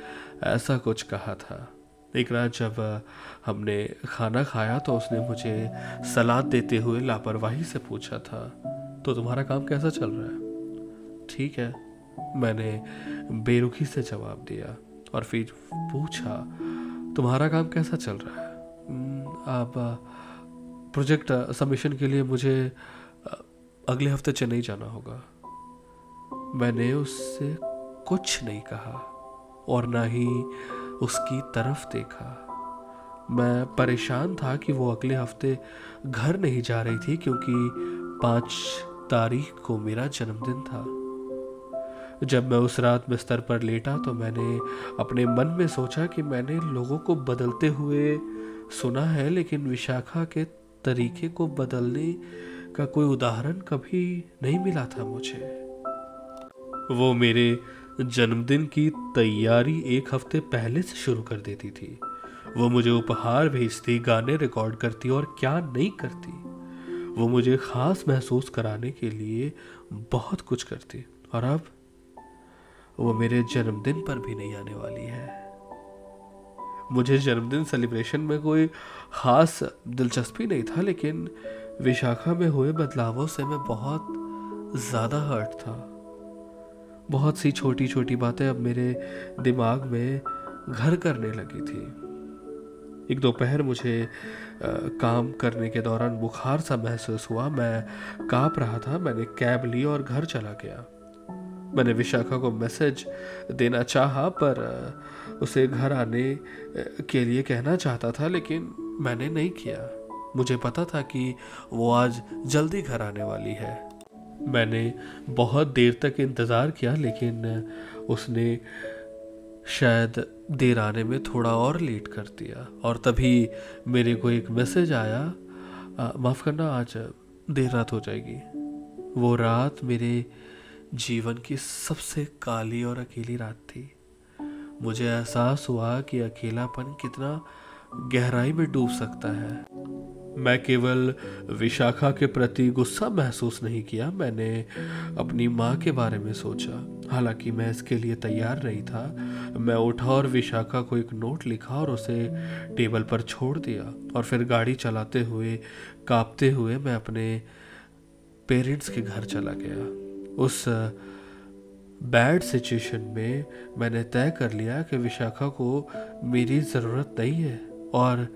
ऐसा 0.43 0.77
कुछ 0.77 1.01
कहा 1.03 1.33
था, 1.35 1.67
एक 2.15 2.31
रात 2.31 2.55
जब 2.55 3.01
हमने 3.45 3.83
खाना 4.07 4.43
खाया 4.43 4.77
तो 4.79 4.97
उसने 4.97 5.19
मुझे 5.19 5.71
सलाद 6.15 6.45
देते 6.45 6.77
हुए 6.77 6.99
लापरवाही 6.99 7.63
से 7.63 7.79
पूछा 7.79 8.19
था 8.19 8.43
तो 9.05 9.13
तुम्हारा 9.13 9.43
काम 9.43 9.65
कैसा 9.65 9.89
चल 9.89 10.09
रहा 10.09 10.27
है? 10.27 11.25
ठीक 11.27 11.57
है। 11.59 11.73
मैंने 12.35 12.81
बेरुखी 13.43 13.85
से 13.85 14.01
जवाब 14.01 14.45
दिया 14.49 14.75
और 15.13 15.23
फिर 15.23 15.53
पूछा, 15.73 16.37
तुम्हारा 17.15 17.47
काम 17.47 17.67
कैसा 17.67 17.97
चल 17.97 18.17
रहा 18.17 18.41
है? 18.41 18.55
आप 19.47 19.73
प्रोजेक्ट 20.97 21.31
सबमिशन 21.53 21.93
के 21.93 22.07
लिए 22.07 22.23
मुझे 22.23 22.71
अगले 23.89 24.09
हफ़्ते 24.09 24.31
चेन्नई 24.31 24.61
जाना 24.61 24.85
होगा। 24.85 25.17
मैंने 26.55 26.91
उससे 26.93 27.57
कुछ 28.07 28.43
नहीं 28.43 28.61
कहा 28.61 28.93
और 29.67 29.87
ना 29.87 30.03
ही 30.03 30.25
उसकी 31.01 31.41
तरफ़ 31.55 31.85
देखा। 31.87 32.29
मैं 33.31 33.65
परेशान 33.75 34.35
था 34.35 34.55
कि 34.55 34.73
वो 34.73 34.89
अगले 34.91 35.15
हफ़्ते 35.15 35.57
घर 36.05 36.39
नहीं 36.39 36.61
जा 36.61 36.81
रही 36.81 36.97
थी 36.97 37.17
क्योंकि 37.17 37.53
पाँच 38.23 38.51
तारीख 39.11 39.53
को 39.65 39.77
मेरा 39.77 40.07
जन्मदिन 40.09 40.61
था। 40.63 40.83
जब 42.27 42.51
मैं 42.51 42.57
उस 42.57 42.79
रात 42.79 43.09
बिस्तर 43.09 43.41
पर 43.41 43.61
लेटा 43.61 43.97
तो 43.97 44.13
मैंने 44.15 44.57
अपने 44.99 45.25
मन 45.25 45.55
में 45.59 45.67
सोचा 45.67 46.05
कि 46.05 46.21
मैंने 46.21 46.59
लोगों 46.73 46.97
को 46.97 47.15
बदलते 47.15 47.67
हुए 47.67 48.19
सुना 48.81 49.01
है, 49.01 49.29
लेकिन 49.29 49.67
विशाखा 49.67 50.23
के 50.25 50.66
तरीके 50.87 51.29
को 51.29 51.47
बदलने 51.47 52.13
का 52.75 52.85
कोई 52.85 53.05
उदाहरण 53.05 53.53
कभी 53.53 54.23
नहीं 54.43 54.59
मिला 54.59 54.85
था 54.85 55.05
मुझे। 55.05 55.39
वो 56.91 57.13
मेरे 57.13 57.59
जन्मदिन 58.01 58.65
की 58.65 58.89
तैयारी 58.95 59.79
एक 59.85 60.13
हफ़्ते 60.13 60.39
पहले 60.39 60.81
से 60.81 60.95
शुरू 60.95 61.21
कर 61.21 61.37
देती 61.37 61.69
थी। 61.69 61.99
वो 62.57 62.69
मुझे 62.69 62.89
उपहार 62.89 63.49
भेजती, 63.49 63.99
गाने 63.99 64.37
रिकॉर्ड 64.37 64.75
करती 64.75 65.09
और 65.09 65.35
क्या 65.39 65.59
नहीं 65.59 65.91
करती। 65.91 66.31
वो 67.21 67.27
मुझे 67.27 67.57
खास 67.57 68.03
महसूस 68.07 68.49
कराने 68.49 68.91
के 68.91 69.09
लिए 69.09 69.51
बहुत 70.11 70.41
कुछ 70.41 70.63
करती। 70.63 71.05
और 71.33 71.43
अब 71.43 71.61
वो 72.99 73.13
मेरे 73.13 73.43
जन्मदिन 73.53 74.01
पर 74.01 74.19
भी 74.19 74.35
नहीं 74.35 74.55
आने 74.55 74.73
वाली 74.73 75.05
है। 75.05 75.46
मुझे 76.91 77.17
जन्मदिन 77.17 77.63
सेलिब्रेशन 77.63 78.21
में 78.21 78.39
कोई 78.41 78.67
ख़ास 79.13 79.59
दिलचस्पी 79.87 80.47
नहीं 80.47 80.63
था 80.63 80.81
लेकिन 80.81 81.29
विशाखा 81.81 82.33
में 82.33 82.47
हुए 82.47 82.71
बदलावों 82.71 83.27
से 83.27 83.43
मैं 83.43 83.59
बहुत 83.59 84.07
ज़्यादा 84.79 85.21
हर्ट 85.21 85.47
था। 85.47 85.73
बहुत 87.11 87.37
सी 87.37 87.51
छोटी 87.51 87.87
छोटी 87.87 88.15
बातें 88.15 88.47
अब 88.47 88.59
मेरे 88.59 88.93
दिमाग 89.39 89.83
में 89.83 90.21
घर 90.69 90.95
करने 90.95 91.31
लगी 91.31 91.61
थी। 91.61 91.81
एक 93.13 93.19
दोपहर 93.19 93.61
मुझे 93.61 94.03
आ, 94.03 94.07
काम 95.01 95.31
करने 95.31 95.69
के 95.69 95.81
दौरान 95.81 96.17
बुखार 96.17 96.59
सा 96.59 96.77
महसूस 96.77 97.27
हुआ। 97.29 97.47
मैं 97.49 98.27
काँप 98.27 98.59
रहा 98.59 98.77
था 98.77 98.97
मैंने 98.97 99.23
कैब 99.39 99.65
ली 99.65 99.83
और 99.83 100.03
घर 100.03 100.25
चला 100.25 100.51
गया। 100.63 100.85
मैंने 101.75 101.93
विशाखा 101.93 102.37
को 102.37 102.51
मैसेज 102.51 103.05
देना 103.51 103.83
चाहा 103.83 104.29
पर 104.29 104.59
उसे 105.41 105.67
घर 105.67 105.93
आने 105.93 106.37
के 107.09 107.23
लिए 107.25 107.41
कहना 107.43 107.75
चाहता 107.75 108.11
था, 108.11 108.27
लेकिन 108.27 108.73
मैंने 109.01 109.29
नहीं 109.29 109.49
किया। 109.49 109.89
मुझे 110.35 110.57
पता 110.57 110.85
था 110.85 111.01
कि 111.03 111.33
वो 111.73 111.91
आज 111.91 112.21
जल्दी 112.45 112.81
घर 112.81 113.01
आने 113.01 113.23
वाली 113.23 113.53
है। 113.53 113.75
मैंने 114.47 114.93
बहुत 115.29 115.67
देर 115.67 115.97
तक 116.01 116.19
इंतज़ार 116.19 116.71
किया, 116.71 116.93
लेकिन 116.95 117.45
उसने 118.09 118.59
शायद 119.69 120.23
देर 120.51 120.79
आने 120.79 121.03
में 121.03 121.21
थोड़ा 121.23 121.55
और 121.57 121.79
लेट 121.81 122.07
कर 122.07 122.27
दिया। 122.39 122.67
और 122.83 122.97
तभी 122.97 123.49
मेरे 123.87 124.15
को 124.15 124.29
एक 124.31 124.49
मैसेज 124.51 124.93
आया 124.93 125.23
माफ़ 126.19 126.43
करना, 126.43 126.69
आज 126.69 126.93
देर 127.49 127.69
रात 127.71 127.91
हो 127.93 127.99
जाएगी। 127.99 128.39
वो 129.21 129.35
रात 129.35 129.83
मेरे 129.83 130.25
जीवन 130.95 131.37
की 131.37 131.57
सबसे 131.57 132.25
काली 132.41 132.83
और 132.83 132.99
अकेली 132.99 133.35
रात 133.35 133.55
थी। 133.69 133.91
मुझे 134.81 135.05
एहसास 135.05 135.65
हुआ 135.69 135.99
कि 136.01 136.19
अकेलापन 136.19 136.95
कितना 137.01 137.41
गहराई 138.13 138.53
में 138.53 138.71
डूब 138.71 138.89
सकता 138.89 139.31
है। 139.31 139.65
मैं 140.37 140.63
केवल 140.63 141.13
विशाखा 141.49 142.11
के 142.11 142.25
प्रति 142.25 142.69
गुस्सा 142.69 143.09
महसूस 143.09 143.63
नहीं 143.63 143.83
किया, 143.83 144.09
मैंने 144.11 144.65
अपनी 145.17 145.47
माँ 145.47 145.75
के 145.77 145.91
बारे 145.91 146.19
में 146.19 146.33
सोचा। 146.33 147.09
हालाँकि 147.11 147.51
मैं 147.51 147.71
इसके 147.71 147.95
लिए 147.95 148.15
तैयार 148.15 148.63
नहीं 148.63 148.83
था, 148.83 149.05
मैं 149.59 149.75
उठा 149.75 150.05
और 150.05 150.27
विशाखा 150.27 150.81
को 150.81 150.97
एक 150.97 151.13
नोट 151.13 151.45
लिखा 151.47 151.75
और 151.75 151.89
उसे 151.89 152.29
टेबल 152.75 153.03
पर 153.03 153.21
छोड़ 153.21 153.57
दिया 153.59 153.93
और 154.15 154.23
फिर 154.23 154.43
गाड़ी 154.43 154.75
चलाते 154.75 155.23
हुए, 155.23 155.55
कांपते 156.07 156.51
हुए 156.51 156.77
मैं 156.77 156.95
अपने 156.95 157.41
पेरेंट्स 158.47 158.89
के 158.89 159.01
घर 159.01 159.23
चला 159.25 159.51
गया। 159.55 159.85
उस 160.43 160.63
बैड 162.03 162.43
सिचुएशन 162.43 163.01
में 163.01 163.45
मैंने 163.77 164.03
तय 164.03 164.31
कर 164.39 164.51
लिया 164.51 164.81
कि 164.81 164.97
विशाखा 164.97 165.47
को 165.47 165.89
मेरी 166.23 166.59
ज़रूरत 166.61 167.15
नहीं 167.19 167.41
है 167.41 167.59
और 167.93 168.27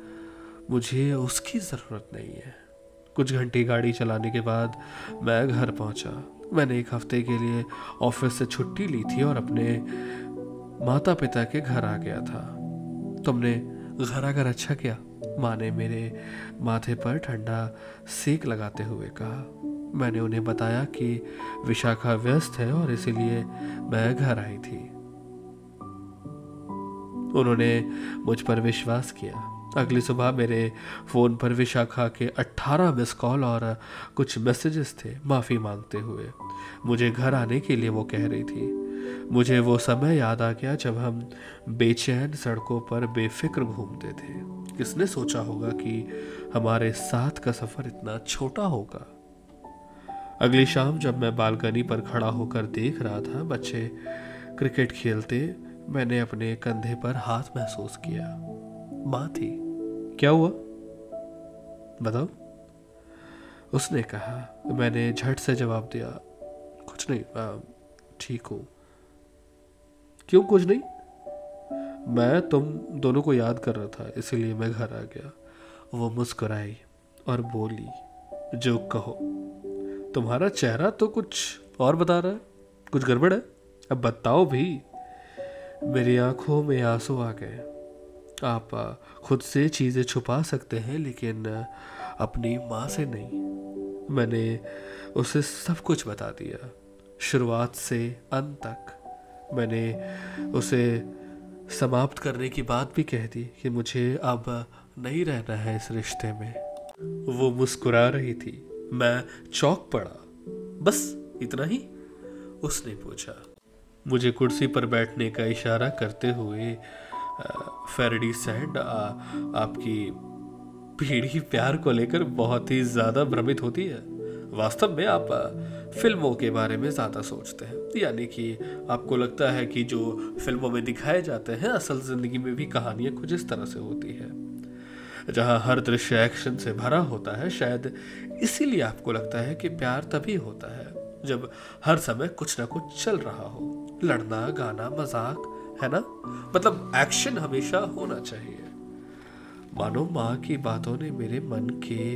मुझे 0.69 1.13
उसकी 1.13 1.59
ज़रूरत 1.59 2.09
नहीं 2.13 2.33
है। 2.33 2.55
कुछ 3.15 3.33
घंटे 3.33 3.63
गाड़ी 3.63 3.91
चलाने 3.91 4.31
के 4.31 4.41
बाद 4.41 4.77
मैं 5.23 5.47
घर 5.47 5.71
पहुँचा। 5.71 6.11
मैंने 6.53 6.79
एक 6.79 6.93
हफ़्ते 6.93 7.21
के 7.21 7.37
लिए 7.37 7.63
ऑफ़िस 8.01 8.33
से 8.33 8.45
छुट्टी 8.45 8.87
ली 8.87 9.03
थी 9.03 9.23
और 9.23 9.37
अपने 9.37 9.77
माता 10.85 11.13
पिता 11.13 11.43
के 11.43 11.61
घर 11.61 11.85
आ 11.85 11.97
गया 11.97 12.21
था। 12.21 12.41
तुमने 13.25 13.53
घर 14.05 14.25
आकर 14.25 14.45
अच्छा 14.45 14.75
किया। 14.75 14.97
माँ 15.39 15.55
ने 15.57 15.71
मेरे 15.71 16.21
माथे 16.61 16.95
पर 16.95 17.17
ठंडा 17.17 17.77
सेक 18.07 18.45
लगाते 18.45 18.83
हुए 18.83 19.07
कहा 19.07 19.70
मैंने 19.95 20.19
उन्हें 20.19 20.43
बताया 20.43 20.83
कि 20.83 21.25
विशाखा 21.65 22.13
व्यस्त 22.13 22.53
है 22.59 22.73
और 22.73 22.91
इसीलिए 22.91 23.43
मैं 23.81 24.15
घर 24.15 24.39
आई 24.39 24.57
थी। 24.57 24.87
उन्होंने 27.39 27.91
मुझ 28.17 28.41
पर 28.41 28.59
विश्वास 28.59 29.11
किया। 29.11 29.57
अगली 29.77 30.01
सुबह 30.01 30.31
मेरे 30.31 30.71
फ़ोन 31.07 31.35
पर 31.35 31.49
विशाखा 31.49 32.07
के 32.07 32.27
18 32.27 32.91
मिस 32.91 33.13
कॉल 33.13 33.43
और 33.43 33.79
कुछ 34.15 34.37
मैसेजेस 34.37 34.95
थे, 35.05 35.17
माफ़ी 35.25 35.57
मांगते 35.57 35.97
हुए। 35.97 36.31
मुझे 36.85 37.11
घर 37.11 37.33
आने 37.33 37.59
के 37.59 37.75
लिए 37.75 37.89
वो 37.89 38.03
कह 38.03 38.27
रही 38.27 38.43
थी। 38.43 38.81
मुझे 39.31 39.59
वो 39.59 39.77
समय 39.77 40.17
याद 40.17 40.41
आ 40.41 40.51
गया 40.51 40.75
जब 40.75 40.97
हम 40.97 41.29
बेचैन 41.69 42.33
सड़कों 42.33 42.79
पर 42.79 43.07
बेफिक्र 43.07 43.63
घूमते 43.63 44.07
थे। 44.07 44.61
किसने 44.77 45.07
सोचा 45.07 45.39
होगा 45.39 45.69
कि 45.69 46.09
हमारे 46.55 46.91
साथ 46.91 47.31
का 47.31 47.51
सफ़र 47.51 47.87
इतना 47.87 48.17
छोटा 48.17 48.63
होगा? 48.63 49.20
अगली 50.41 50.65
शाम 50.65 50.99
जब 50.99 51.17
मैं 51.17 51.35
बालकनी 51.35 51.83
पर 51.83 52.01
खड़ा 52.01 52.27
होकर 52.27 52.65
देख 52.65 53.01
रहा 53.01 53.21
था 53.21 53.43
बच्चे 53.43 53.91
क्रिकेट 54.59 54.91
खेलते, 54.91 55.55
मैंने 55.89 56.19
अपने 56.19 56.55
कंधे 56.55 56.95
पर 56.95 57.15
हाथ 57.15 57.43
महसूस 57.57 57.97
किया। 57.97 58.27
माँ 59.05 59.29
थी। 59.29 59.51
क्या 60.19 60.29
हुआ? 60.29 60.49
बताओ। 62.01 62.27
उसने 63.73 64.03
कहा, 64.03 64.63
मैंने 64.65 65.13
झट 65.13 65.39
से 65.39 65.55
जवाब 65.55 65.89
दिया, 65.93 66.19
कुछ 66.87 67.09
नहीं 67.09 67.61
ठीक 68.19 68.45
हूँ। 68.45 68.67
क्यों 70.29 70.43
कुछ 70.43 70.63
नहीं? 70.65 70.81
मैं 72.13 72.49
तुम 72.49 72.65
दोनों 72.99 73.21
को 73.21 73.33
याद 73.33 73.59
कर 73.59 73.75
रहा 73.75 73.87
था, 73.87 74.11
इसीलिए 74.17 74.53
मैं 74.53 74.71
घर 74.71 74.83
आ 74.83 75.01
गया। 75.01 75.31
वो 75.93 76.09
मुस्कुराई 76.09 76.77
और 77.27 77.41
बोली, 77.41 77.87
जो 78.57 78.77
कहो। 78.77 79.40
तुम्हारा 80.15 80.47
चेहरा 80.49 80.89
तो 80.89 81.07
कुछ 81.07 81.59
और 81.79 81.95
बता 81.95 82.19
रहा 82.19 82.31
है, 82.31 82.39
कुछ 82.91 83.03
गड़बड़ 83.03 83.33
है? 83.33 83.39
अब 83.91 84.01
बताओ 84.01 84.45
भी। 84.45 84.81
मेरी 85.83 86.17
आँखों 86.17 86.61
में 86.63 86.81
आँसू 86.81 87.17
आ 87.17 87.31
गए। 87.31 87.57
आप 88.43 88.69
खुद 89.23 89.41
से 89.41 89.67
चीज़ें 89.69 90.03
छुपा 90.03 90.41
सकते 90.41 90.77
हैं, 90.77 90.97
लेकिन 90.97 91.45
अपनी 92.19 92.57
माँ 92.57 92.87
से 92.87 93.05
नहीं। 93.05 94.15
मैंने 94.15 94.59
उसे 95.15 95.41
सब 95.41 95.77
कुछ 95.77 96.07
बता 96.07 96.29
दिया, 96.31 96.69
शुरुआत 97.21 97.75
से 97.75 98.07
अंत 98.33 98.57
तक। 98.65 99.51
मैंने 99.53 99.83
उसे 100.51 100.81
समाप्त 101.79 102.19
करने 102.19 102.49
की 102.49 102.61
बात 102.63 102.93
भी 102.95 103.03
कह 103.03 103.25
दी 103.25 103.43
कि 103.61 103.69
मुझे 103.69 104.19
अब 104.23 104.43
नहीं 104.97 105.23
रहना 105.25 105.55
है 105.55 105.75
इस 105.75 105.87
रिश्ते 105.91 106.33
में। 106.33 106.53
वो 107.37 107.51
मुस्कुरा 107.51 108.07
रही 108.09 108.33
थी। 108.33 108.67
मैं 108.93 109.23
चौक 109.53 109.89
पड़ा। 109.93 110.17
बस 110.81 110.99
इतना 111.41 111.63
ही, 111.63 111.77
उसने 112.63 112.93
पूछा। 112.95 113.33
मुझे 114.05 114.31
कुर्सी 114.31 114.67
पर 114.67 114.85
बैठने 114.85 115.29
का 115.29 115.45
इशारा 115.45 115.89
करते 115.99 116.31
हुए 116.31 116.73
फेरडी 117.89 118.31
सैंड 118.33 118.77
आपकी 118.77 120.11
पीढ़ी 120.99 121.39
प्यार 121.51 121.77
को 121.77 121.91
लेकर 121.91 122.23
बहुत 122.35 122.71
ही 122.71 122.81
ज़्यादा 122.85 123.23
भ्रमित 123.23 123.61
होती 123.61 123.85
है। 123.85 124.01
वास्तव 124.53 124.95
में 124.97 125.05
आप 125.05 125.27
फ़िल्मों 126.01 126.33
के 126.35 126.49
बारे 126.49 126.77
में 126.77 126.89
ज़्यादा 126.89 127.21
सोचते 127.21 127.65
हैं। 127.65 127.77
यानी 127.97 128.25
कि 128.25 128.51
आपको 128.89 129.17
लगता 129.17 129.49
है 129.51 129.65
कि 129.65 129.83
जो 129.83 130.35
फ़िल्मों 130.39 130.69
में 130.69 130.83
दिखाए 130.83 131.21
जाते 131.21 131.51
हैं, 131.53 131.69
असल 131.69 132.01
ज़िंदगी 132.01 132.37
में 132.37 132.55
भी 132.55 132.65
कहानियाँ 132.67 133.13
कुछ 133.13 133.33
इस 133.33 133.47
तरह 133.49 133.65
से 133.65 133.79
होती 133.79 134.13
है। 134.13 134.29
जहाँ 135.29 135.59
हर 135.59 135.79
दृश्य 135.79 136.23
एक्शन 136.23 136.55
से 136.57 136.73
भरा 136.73 136.99
होता 136.99 137.35
है, 137.37 137.49
शायद 137.49 137.93
इसीलिए 138.41 138.81
आपको 138.81 139.11
लगता 139.11 139.41
है 139.41 139.55
कि 139.55 139.69
प्यार 139.69 140.03
तभी 140.03 140.35
होता 140.35 140.77
है 140.77 140.85
जब 141.25 141.51
हर 141.85 141.97
समय 141.97 142.27
कुछ 142.27 142.59
ना 142.59 142.65
कुछ 142.65 143.05
चल 143.05 143.17
रहा 143.17 143.43
हो। 143.43 143.99
लड़ना, 144.03 144.49
गाना, 144.49 144.89
मज़ाक, 144.89 145.77
है 145.83 145.89
ना? 145.91 145.99
मतलब 146.55 146.91
एक्शन 146.95 147.37
हमेशा 147.37 147.79
होना 147.79 148.19
चाहिए। 148.19 148.63
मानो 149.73 150.09
माँ 150.11 150.37
की 150.37 150.57
बातों 150.57 150.97
ने 150.97 151.11
मेरे 151.11 151.39
मन 151.39 151.69
के 151.69 152.15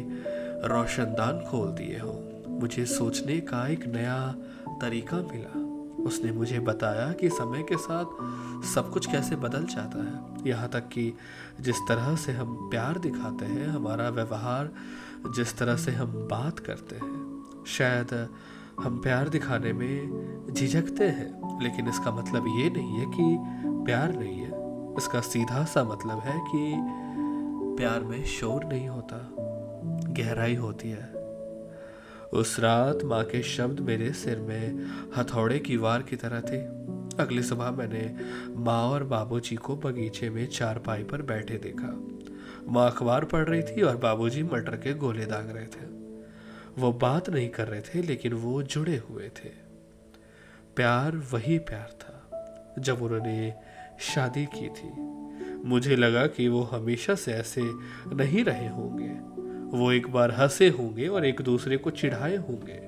रोशनदान 0.67 1.45
खोल 1.51 1.67
दिए 1.67 1.99
हो। 1.99 2.43
मुझे 2.47 2.85
सोचने 2.85 3.39
का 3.39 3.67
एक 3.67 3.85
नया 3.85 4.35
तरीका 4.81 5.17
मिला। 5.17 5.59
उसने 6.03 6.31
मुझे 6.31 6.59
बताया 6.59 7.11
कि 7.11 7.29
समय 7.29 7.63
के 7.63 7.77
साथ 7.77 8.05
सब 8.65 8.91
कुछ 8.93 9.11
कैसे 9.11 9.35
बदल 9.35 9.63
जाता 9.63 10.03
है। 10.03 10.49
यहाँ 10.49 10.69
तक 10.69 10.79
कि 10.79 11.13
जिस 11.61 11.75
तरह 11.87 12.15
से 12.15 12.31
हम 12.31 12.69
प्यार 12.69 12.99
दिखाते 12.99 13.45
हैं, 13.45 13.67
हमारा 13.67 14.09
व्यवहार 14.09 14.69
जिस 15.31 15.57
तरह 15.57 15.75
से 15.75 15.91
हम 15.91 16.11
बात 16.31 16.59
करते 16.59 16.95
हैं, 16.95 17.43
शायद 17.67 18.29
हम 18.79 18.99
प्यार 19.01 19.29
दिखाने 19.29 19.73
में 19.73 20.53
झिझकते 20.53 21.05
हैं, 21.05 21.63
लेकिन 21.63 21.87
इसका 21.87 22.11
मतलब 22.11 22.45
ये 22.59 22.69
नहीं 22.69 22.91
है 22.91 23.05
कि 23.05 23.37
प्यार 23.85 24.15
नहीं 24.15 24.39
है। 24.39 24.51
इसका 24.97 25.19
सीधा 25.19 25.63
सा 25.65 25.83
मतलब 25.83 26.19
है 26.19 26.37
कि 26.39 26.75
प्यार 27.77 28.03
में 28.03 28.25
शोर 28.25 28.65
नहीं 28.65 28.87
होता, 28.89 29.17
गहराई 30.13 30.55
होती 30.55 30.89
है। 30.89 31.13
उस 32.33 32.59
रात 32.59 32.99
माँ 33.05 33.23
के 33.23 33.43
शब्द 33.43 33.79
मेरे 33.79 34.13
सिर 34.13 34.39
में 34.39 34.85
हथौड़े 35.17 35.59
की 35.59 35.77
वार 35.77 36.01
की 36.01 36.15
तरह 36.15 36.41
थे। 36.41 36.61
अगली 37.23 37.43
सुबह 37.43 37.71
मैंने 37.71 38.15
माँ 38.55 38.83
और 38.83 39.03
बाबूजी 39.03 39.55
को 39.55 39.75
बगीचे 39.75 40.29
में 40.29 40.47
चारपाई 40.47 41.03
पर 41.03 41.21
बैठे 41.21 41.57
देखा। 41.57 42.14
माँ 42.67 42.91
अखबार 42.91 43.25
पढ़ 43.25 43.43
रही 43.43 43.61
थी 43.61 43.81
और 43.81 43.97
बाबूजी 43.97 44.43
मटर 44.43 44.75
के 44.75 44.93
गोले 44.93 45.25
दाग 45.25 45.49
रहे 45.49 45.65
थे। 45.65 46.05
वो 46.77 46.91
बात 46.91 47.29
नहीं 47.29 47.49
कर 47.49 47.67
रहे 47.67 47.81
थे, 47.81 48.01
लेकिन 48.01 48.33
वो 48.33 48.63
जुड़े 48.63 48.97
हुए 48.97 49.23
थे। 49.23 49.49
प्यार 50.75 51.15
वही 51.15 51.59
प्यार 51.59 51.89
था, 52.01 52.21
जब 52.79 53.01
उन्होंने 53.01 53.53
शादी 53.99 54.45
की 54.45 54.69
थी। 54.69 54.91
मुझे 55.67 55.95
लगा 55.95 56.27
कि 56.27 56.47
वो 56.47 56.61
हमेशा 56.61 57.15
से 57.15 57.33
ऐसे 57.33 57.61
नहीं 58.15 58.43
रहे 58.43 58.67
होंगे। 58.67 59.35
वो 59.77 59.91
एक 59.91 60.07
बार 60.07 60.31
हंसे 60.31 60.69
होंगे 60.69 61.07
और 61.07 61.25
एक 61.25 61.41
दूसरे 61.41 61.77
को 61.77 61.89
चिढ़ाए 61.89 62.35
होंगे। 62.35 62.87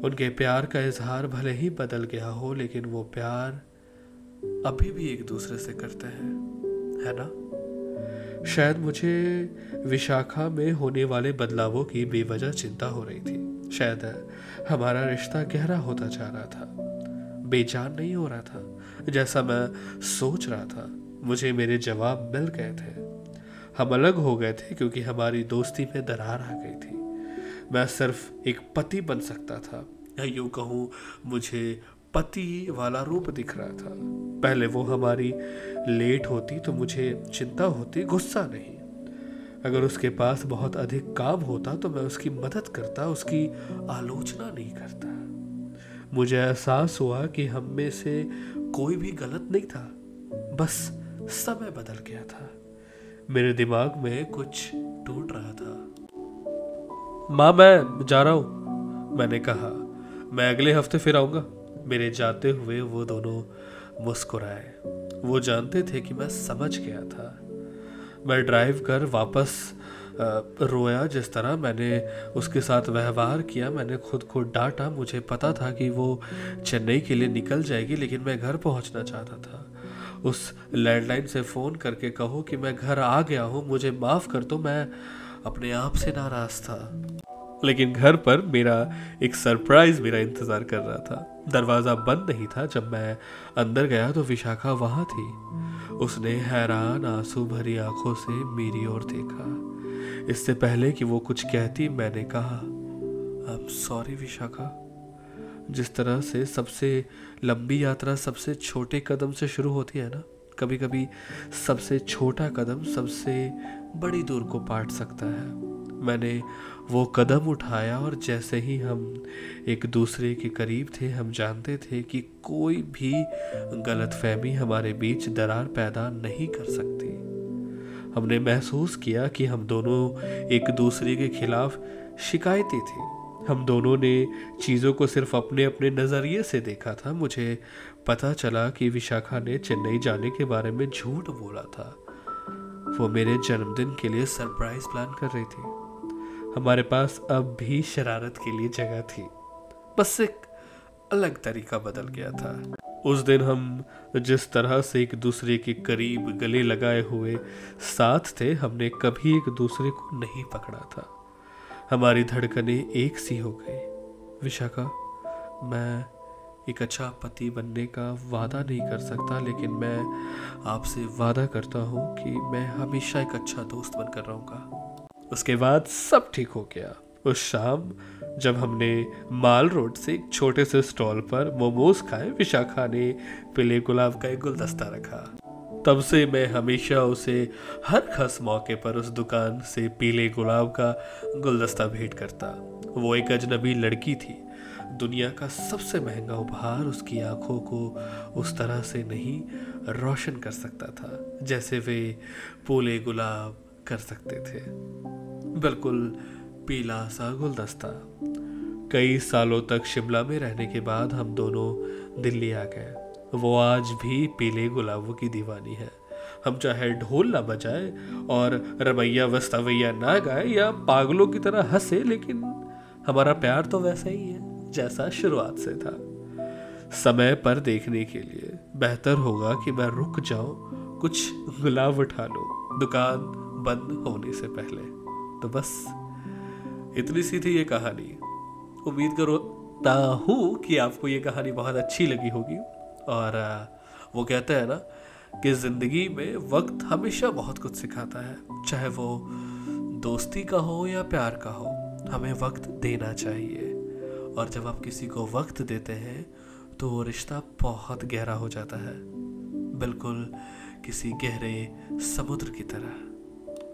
उनके 0.00 0.28
प्यार 0.28 0.66
का 0.66 0.80
इजहार 0.80 1.26
भले 1.26 1.50
ही 1.50 1.70
बदल 1.70 2.04
गया 2.04 2.26
हो, 2.26 2.54
लेकिन 2.54 2.84
वो 2.84 3.02
प्यार 3.02 3.52
अभी 4.66 4.90
भी 4.90 5.08
एक 5.08 5.26
दूसरे 5.26 5.58
से 5.58 5.72
करते 5.72 6.06
हैं, 6.06 6.32
है 7.06 7.16
ना? 7.16 7.47
शायद 8.46 8.78
मुझे 8.78 9.44
विशाखा 9.86 10.48
में 10.48 10.72
होने 10.72 11.04
वाले 11.04 11.32
बदलावों 11.32 11.84
की 11.84 12.04
बेवजह 12.04 12.50
चिंता 12.50 12.86
हो 12.86 13.04
रही 13.04 13.20
थी। 13.20 13.70
शायद 13.70 14.28
हमारा 14.68 15.08
रिश्ता 15.08 15.42
गहरा 15.42 15.78
होता 15.78 16.06
जा 16.06 16.28
रहा 16.28 16.46
था। 16.46 16.76
बेजान 17.48 17.92
नहीं 17.92 18.14
हो 18.14 18.28
रहा 18.28 18.40
था, 18.40 18.78
जैसा 19.12 19.42
मैं 19.42 20.00
सोच 20.00 20.48
रहा 20.48 20.64
था। 20.64 20.86
मुझे 21.24 21.52
मेरे 21.52 21.78
जवाब 21.78 22.32
मिल 22.34 22.48
गए 22.48 22.72
थे। 22.72 23.08
हम 23.78 23.88
अलग 23.88 24.14
हो 24.14 24.36
गए 24.36 24.52
थे 24.52 24.74
क्योंकि 24.74 25.00
हमारी 25.00 25.44
दोस्ती 25.44 25.84
में 25.84 26.06
दरार 26.06 26.40
आ 26.40 26.52
गई 26.52 26.74
थी। 26.74 26.96
मैं 27.72 27.86
सिर्फ़ 27.86 28.48
एक 28.48 28.60
पति 28.76 29.00
बन 29.00 29.20
सकता 29.20 29.58
था। 29.58 29.88
या 30.18 30.24
यूँ 30.24 30.48
कहूँ, 30.48 30.90
मुझे 31.26 31.82
पति 32.18 32.66
वाला 32.70 33.02
रूप 33.02 33.30
दिख 33.30 33.56
रहा 33.58 33.66
था। 33.66 33.92
पहले 34.42 34.66
वो 34.66 34.82
हमारी 34.82 35.34
लेट 35.88 36.26
होती 36.26 36.58
तो 36.58 36.72
मुझे 36.72 37.22
चिंता 37.34 37.64
होती, 37.64 38.02
गुस्सा 38.02 38.46
नहीं। 38.52 38.74
अगर 39.64 39.82
उसके 39.82 40.08
पास 40.08 40.44
बहुत 40.46 40.76
अधिक 40.76 41.12
काम 41.16 41.40
होता 41.40 41.74
तो 41.74 41.88
मैं 41.88 42.02
उसकी 42.02 42.30
मदद 42.30 42.68
करता, 42.68 43.06
उसकी 43.08 43.46
आलोचना 43.90 44.50
नहीं 44.50 44.70
करता। 44.70 45.08
मुझे 46.14 46.36
एहसास 46.36 47.00
हुआ 47.00 47.26
कि 47.26 47.46
हम 47.46 47.64
में 47.64 47.90
से 47.90 48.30
कोई 48.74 48.96
भी 48.96 49.12
गलत 49.12 49.48
नहीं 49.52 49.62
था, 49.62 49.90
बस 50.56 50.78
समय 51.30 51.70
बदल 51.70 51.98
गया 52.08 52.22
था। 52.22 52.50
मेरे 53.30 53.52
दिमाग 53.52 53.96
में 53.96 54.24
कुछ 54.26 54.70
टूट 54.74 55.32
रहा 55.32 55.52
था। 55.52 55.74
माँ, 57.30 57.52
मैं 57.52 58.06
जा 58.06 58.22
रहा 58.22 58.32
हूँ, 58.32 59.16
मैंने 59.18 59.38
कहा। 59.38 59.70
मैं 60.32 60.54
अगले 60.54 60.72
हफ़्ते 60.72 60.98
फिर 60.98 61.16
आऊँगा। 61.16 61.44
मेरे 61.86 62.10
जाते 62.10 62.50
हुए 62.50 62.80
वो 62.80 63.04
दोनों 63.04 63.42
मुस्कुराए। 64.04 64.74
वो 65.24 65.40
जानते 65.40 65.82
थे 65.82 66.00
कि 66.00 66.14
मैं 66.14 66.28
समझ 66.28 66.78
गया 66.78 67.00
था। 67.00 67.38
मैं 68.26 68.46
ड्राइव 68.46 68.84
कर 68.86 69.04
वापस 69.04 69.74
रोया 70.62 71.06
जिस 71.06 71.32
तरह 71.32 71.56
मैंने 71.56 72.00
उसके 72.36 72.60
साथ 72.60 72.88
व्यवहार 72.88 73.42
किया। 73.42 73.70
मैंने 73.70 73.96
खुद 73.96 74.22
को 74.22 74.40
डांटा। 74.40 74.90
मुझे 74.90 75.20
पता 75.20 75.52
था 75.52 75.70
कि 75.70 75.90
वो 75.90 76.20
चेन्नई 76.66 77.00
के 77.00 77.14
लिए 77.14 77.28
निकल 77.28 77.62
जाएगी, 77.62 77.96
लेकिन 77.96 78.20
मैं 78.20 78.38
घर 78.40 78.56
पहुँचना 78.56 79.02
चाहता 79.02 79.36
था। 79.36 79.64
उस 80.24 80.54
लैंडलाइन 80.74 81.26
से 81.26 81.42
फ़ोन 81.42 81.74
करके 81.74 82.10
कहो 82.10 82.42
कि 82.42 82.56
मैं 82.56 82.76
घर 82.76 82.98
आ 82.98 83.22
गया 83.22 83.42
हूँ, 83.42 83.68
मुझे 83.68 83.90
माफ़ 83.90 84.28
कर 84.28 84.44
दो, 84.44 84.58
मैं 84.58 84.88
अपने 85.46 85.72
आप 85.72 85.94
से 85.94 86.10
नाराज़ 86.10 86.62
था। 86.62 87.02
लेकिन 87.64 87.92
घर 87.92 88.16
पर 88.16 88.40
मेरा 88.46 88.76
एक 89.22 89.34
सरप्राइज़ 89.34 90.00
मेरा 90.02 90.18
इंतज़ार 90.18 90.64
कर 90.64 90.78
रहा 90.78 90.98
था। 90.98 91.44
दरवाज़ा 91.48 91.94
बंद 91.94 92.30
नहीं 92.30 92.46
था। 92.46 92.66
जब 92.66 92.90
मैं 92.92 93.16
अंदर 93.58 93.86
गया 93.86 94.10
तो 94.12 94.22
विशाखा 94.22 94.72
वहाँ 94.72 95.04
थी। 95.04 95.26
उसने 95.96 96.30
हैरान 96.30 97.04
आँसू 97.04 97.44
भरी 97.46 97.76
आँखों 97.76 98.14
से 98.14 98.32
मेरी 98.32 98.86
ओर 98.86 99.04
देखा। 99.12 99.46
इससे 100.32 100.54
पहले 100.54 100.92
कि 100.92 101.04
वो 101.04 101.18
कुछ 101.18 101.44
कहती, 101.44 101.88
मैंने 101.88 102.24
कहा 102.24 102.60
आई 103.52 103.68
सॉरी 103.68 104.14
विशाखा। 104.14 104.74
जिस 105.70 105.94
तरह 105.94 106.20
से 106.20 106.44
सबसे 106.46 107.04
लंबी 107.44 107.82
यात्रा 107.84 108.14
सबसे 108.14 108.54
छोटे 108.54 109.02
कदम 109.06 109.32
से 109.32 109.48
शुरू 109.48 109.70
होती 109.70 109.98
है 109.98 110.08
ना 110.08 110.22
कभी 110.58 110.76
कभी 110.76 111.06
सबसे 111.66 111.98
छोटा 111.98 112.48
कदम 112.48 112.82
सबसे 112.84 113.32
बड़ी 113.96 114.22
दूर 114.22 114.42
को 114.42 114.58
पाट 114.60 114.90
सकता 114.90 115.26
है। 115.26 115.46
मैंने 116.06 116.40
वो 116.90 117.04
कदम 117.04 117.46
उठाया 117.46 117.98
और 117.98 118.14
जैसे 118.14 118.56
ही 118.56 118.78
हम 118.78 119.22
एक 119.68 119.86
दूसरे 119.86 120.34
के 120.34 120.48
करीब 120.48 120.88
थे, 121.00 121.08
हम 121.08 121.30
जानते 121.30 121.76
थे 121.76 122.02
कि 122.02 122.20
कोई 122.42 122.76
भी 122.76 123.12
गलत 123.82 124.10
फहमी 124.22 124.52
हमारे 124.52 124.92
बीच 124.92 125.28
दरार 125.28 125.64
पैदा 125.64 126.10
नहीं 126.10 126.48
कर 126.48 126.64
सकती। 126.64 127.08
हमने 128.16 128.38
महसूस 128.38 128.96
किया 128.96 129.28
कि 129.28 129.46
हम 129.46 129.66
दोनों 129.66 130.20
एक 130.48 130.70
दूसरे 130.70 131.16
के 131.16 131.28
खिलाफ 131.28 131.78
शिकायती 132.20 132.80
थे। 132.80 133.18
हम 133.52 133.64
दोनों 133.66 133.96
ने 133.96 134.26
चीज़ों 134.62 134.92
को 134.92 135.06
सिर्फ़ 135.06 135.36
अपने 135.36 135.64
अपने 135.64 135.90
नज़रिए 135.90 136.42
से 136.42 136.60
देखा 136.60 136.94
था। 136.94 137.12
मुझे 137.12 137.58
पता 138.06 138.32
चला 138.32 138.70
कि 138.70 138.88
विशाखा 138.88 139.38
ने 139.38 139.58
चेन्नई 139.58 139.98
जाने 139.98 140.30
के 140.30 140.44
बारे 140.44 140.70
में 140.70 140.90
झूठ 140.90 141.30
बोला 141.30 141.62
था। 141.62 141.96
वो 142.98 143.08
मेरे 143.08 143.38
जन्मदिन 143.48 143.96
के 144.02 144.08
लिए 144.08 144.26
सरप्राइज़ 144.26 144.84
प्लान 144.84 145.14
कर 145.20 145.26
रही 145.26 145.44
थी। 145.44 145.77
हमारे 146.58 146.82
पास 146.82 147.20
अब 147.30 147.56
भी 147.60 147.82
शरारत 147.82 148.34
के 148.36 148.58
लिए 148.58 148.68
जगह 148.68 149.00
थी। 149.00 149.22
बस 149.98 150.20
एक 150.20 150.46
अलग 151.12 151.42
तरीका 151.42 151.78
बदल 151.78 152.08
गया 152.08 152.30
था। 152.30 152.72
उस 153.06 153.18
दिन 153.18 153.42
हम 153.42 153.84
जिस 154.16 154.52
तरह 154.52 154.80
से 154.80 155.02
एक 155.02 155.14
दूसरे 155.14 155.58
के 155.58 155.72
करीब 155.72 156.38
गले 156.38 156.62
लगाए 156.62 157.02
हुए 157.02 157.38
साथ 157.80 158.40
थे, 158.40 158.52
हमने 158.54 158.88
कभी 158.88 159.36
एक 159.36 159.48
दूसरे 159.48 159.90
को 159.90 160.18
नहीं 160.18 160.44
पकड़ा 160.44 160.78
था। 160.78 161.06
हमारी 161.90 162.24
धड़कनें 162.24 162.90
एक 162.90 163.18
सी 163.18 163.38
हो 163.38 163.52
गई। 163.52 163.78
विशाखा, 164.42 164.84
मैं 165.68 166.04
एक 166.68 166.82
अच्छा 166.82 167.08
पति 167.22 167.50
बनने 167.50 167.86
का 167.86 168.12
वादा 168.30 168.60
नहीं 168.60 168.80
कर 168.80 168.98
सकता, 168.98 169.40
लेकिन 169.40 169.70
मैं 169.70 169.98
आपसे 170.66 171.00
वादा 171.00 171.46
करता 171.46 171.78
हूँ 171.78 172.14
कि 172.16 172.30
मैं 172.30 172.66
हमेशा 172.66 173.20
एक 173.20 173.34
अच्छा 173.34 173.62
दोस्त 173.62 173.96
बनकर 173.96 174.24
रहूँगा। 174.24 175.07
उसके 175.32 175.56
बाद 175.56 175.84
सब 175.84 176.30
ठीक 176.34 176.48
हो 176.48 176.68
गया। 176.74 176.94
उस 177.26 177.42
शाम, 177.42 177.90
जब 178.38 178.56
हमने 178.56 179.06
माल 179.32 179.68
रोड 179.68 179.94
से 179.94 180.14
एक 180.14 180.28
छोटे 180.32 180.64
से 180.64 180.82
स्टॉल 180.82 181.20
पर 181.20 181.50
मोमोज 181.54 182.00
खाए, 182.10 182.30
विशाखा 182.30 182.86
ने 182.86 183.10
पीले 183.56 183.80
गुलाब 183.80 184.20
का 184.20 184.28
एक 184.28 184.38
गुलदस्ता 184.38 184.88
रखा। 184.88 185.18
तब 185.86 186.00
से 186.00 186.24
मैं 186.26 186.46
हमेशा 186.46 187.02
उसे 187.02 187.50
हर 187.86 188.00
खास 188.00 188.38
मौके 188.42 188.74
पर 188.74 188.96
उस 188.96 189.08
दुकान 189.08 189.60
से 189.60 189.88
पीले 189.88 190.28
गुलाब 190.28 190.68
का 190.70 190.90
गुलदस्ता 191.36 191.86
भेंट 191.86 192.14
करता। 192.14 192.48
वो 192.96 193.14
एक 193.16 193.32
अजनबी 193.32 193.74
लड़की 193.74 194.14
थी। 194.14 194.42
दुनिया 194.98 195.28
का 195.30 195.48
सबसे 195.48 196.00
महँगा 196.00 196.36
उपहार 196.36 196.84
उसकी 196.84 197.20
आँखों 197.20 197.58
को 197.60 197.88
उस 198.36 198.56
तरह 198.58 198.80
से 198.82 199.02
नहीं 199.04 199.40
रोशन 199.94 200.36
कर 200.36 200.50
सकता 200.50 200.86
था, 200.86 201.38
जैसे 201.42 201.78
वे 201.78 202.18
पोले 202.66 202.98
गुलाब 202.98 203.64
कर 203.88 203.96
सकते 203.96 204.36
थे। 204.36 204.62
बिल्कुल 205.60 206.16
पीला 206.68 207.08
सा 207.08 207.34
गुलदस्ता। 207.34 207.88
कई 208.92 209.18
सालों 209.18 209.60
तक 209.60 209.84
शिमला 209.84 210.22
में 210.22 210.38
रहने 210.38 210.66
के 210.66 210.80
बाद 210.80 211.12
हम 211.12 211.34
दोनों 211.34 211.68
दिल्ली 212.22 212.52
आ 212.52 212.64
गए। 212.64 212.94
वो 213.34 213.56
आज 213.58 213.82
भी 213.82 214.26
पीले 214.26 214.68
गुलाबों 214.68 215.14
की 215.14 215.28
दीवानी 215.28 215.74
है। 215.74 215.90
हम 216.44 216.56
चाहे 216.56 216.90
ढोल 216.90 217.28
ना 217.28 217.40
बजाए 217.40 217.92
और 218.30 218.78
रवैया 218.80 219.26
वस्तवैया 219.26 219.92
ना 219.92 220.18
गाए 220.18 220.46
या 220.46 220.70
पागलों 220.70 221.26
की 221.26 221.38
तरह 221.38 221.62
हंसे, 221.72 222.02
लेकिन 222.02 222.42
हमारा 223.06 223.32
प्यार 223.32 223.66
तो 223.66 223.80
वैसा 223.80 224.10
ही 224.10 224.28
है, 224.28 224.70
जैसा 224.72 225.08
शुरुआत 225.10 225.58
से 225.58 225.74
था। 225.74 225.94
समय 226.92 227.34
पर 227.34 227.60
देखने 227.60 228.04
के 228.04 228.18
लिए 228.18 228.58
बेहतर 228.76 229.14
होगा 229.14 229.52
कि 229.54 229.72
मैं 229.72 229.86
रुक 229.86 230.20
जाऊँ, 230.20 230.98
कुछ 231.00 231.28
गुलाब 231.62 231.98
उठा 231.98 232.26
लो, 232.26 232.78
दुकान 232.80 233.18
बंद 233.68 234.06
होने 234.08 234.32
से 234.32 234.48
पहले। 234.48 234.82
तो 235.40 235.48
बस, 235.48 235.70
इतनी 236.98 237.22
सी 237.22 237.40
थी 237.40 237.56
ये 237.56 237.64
कहानी। 237.64 238.10
उम्मीद 238.86 239.16
करोता 239.16 239.92
हूँ 240.18 240.54
कि 240.58 240.76
आपको 240.78 241.08
ये 241.08 241.18
कहानी 241.20 241.52
बहुत 241.52 241.76
अच्छी 241.76 242.06
लगी 242.06 242.28
होगी। 242.28 242.58
और 243.08 243.36
वो 244.14 244.24
कहते 244.24 244.54
हैं 244.54 244.66
ना 244.66 244.74
कि 245.42 245.52
ज़िंदगी 245.54 246.08
में 246.08 246.36
वक्त 246.50 246.82
हमेशा 246.82 247.30
बहुत 247.30 247.58
कुछ 247.58 247.76
सिखाता 247.76 248.26
है। 248.26 248.36
चाहे 248.68 248.88
वो 248.88 249.08
दोस्ती 250.02 250.42
का 250.44 250.58
हो 250.58 250.86
या 250.86 251.02
प्यार 251.02 251.38
का 251.44 251.50
हो, 251.50 251.66
हमें 252.10 252.32
वक्त 252.32 252.68
देना 252.82 253.12
चाहिए। 253.14 253.74
और 254.38 254.48
जब 254.48 254.66
आप 254.66 254.80
किसी 254.80 255.06
को 255.06 255.26
वक्त 255.26 255.62
देते 255.62 255.92
हैं 255.92 256.24
तो 256.80 256.90
वो 256.90 257.02
रिश्ता 257.02 257.42
बहुत 257.60 258.04
गहरा 258.04 258.34
हो 258.34 258.48
जाता 258.48 258.76
है। 258.76 258.94
बिल्कुल 259.78 260.24
किसी 260.86 261.12
गहरे 261.24 261.54
समुद्र 262.06 262.50
की 262.50 262.62
तरह। 262.64 263.07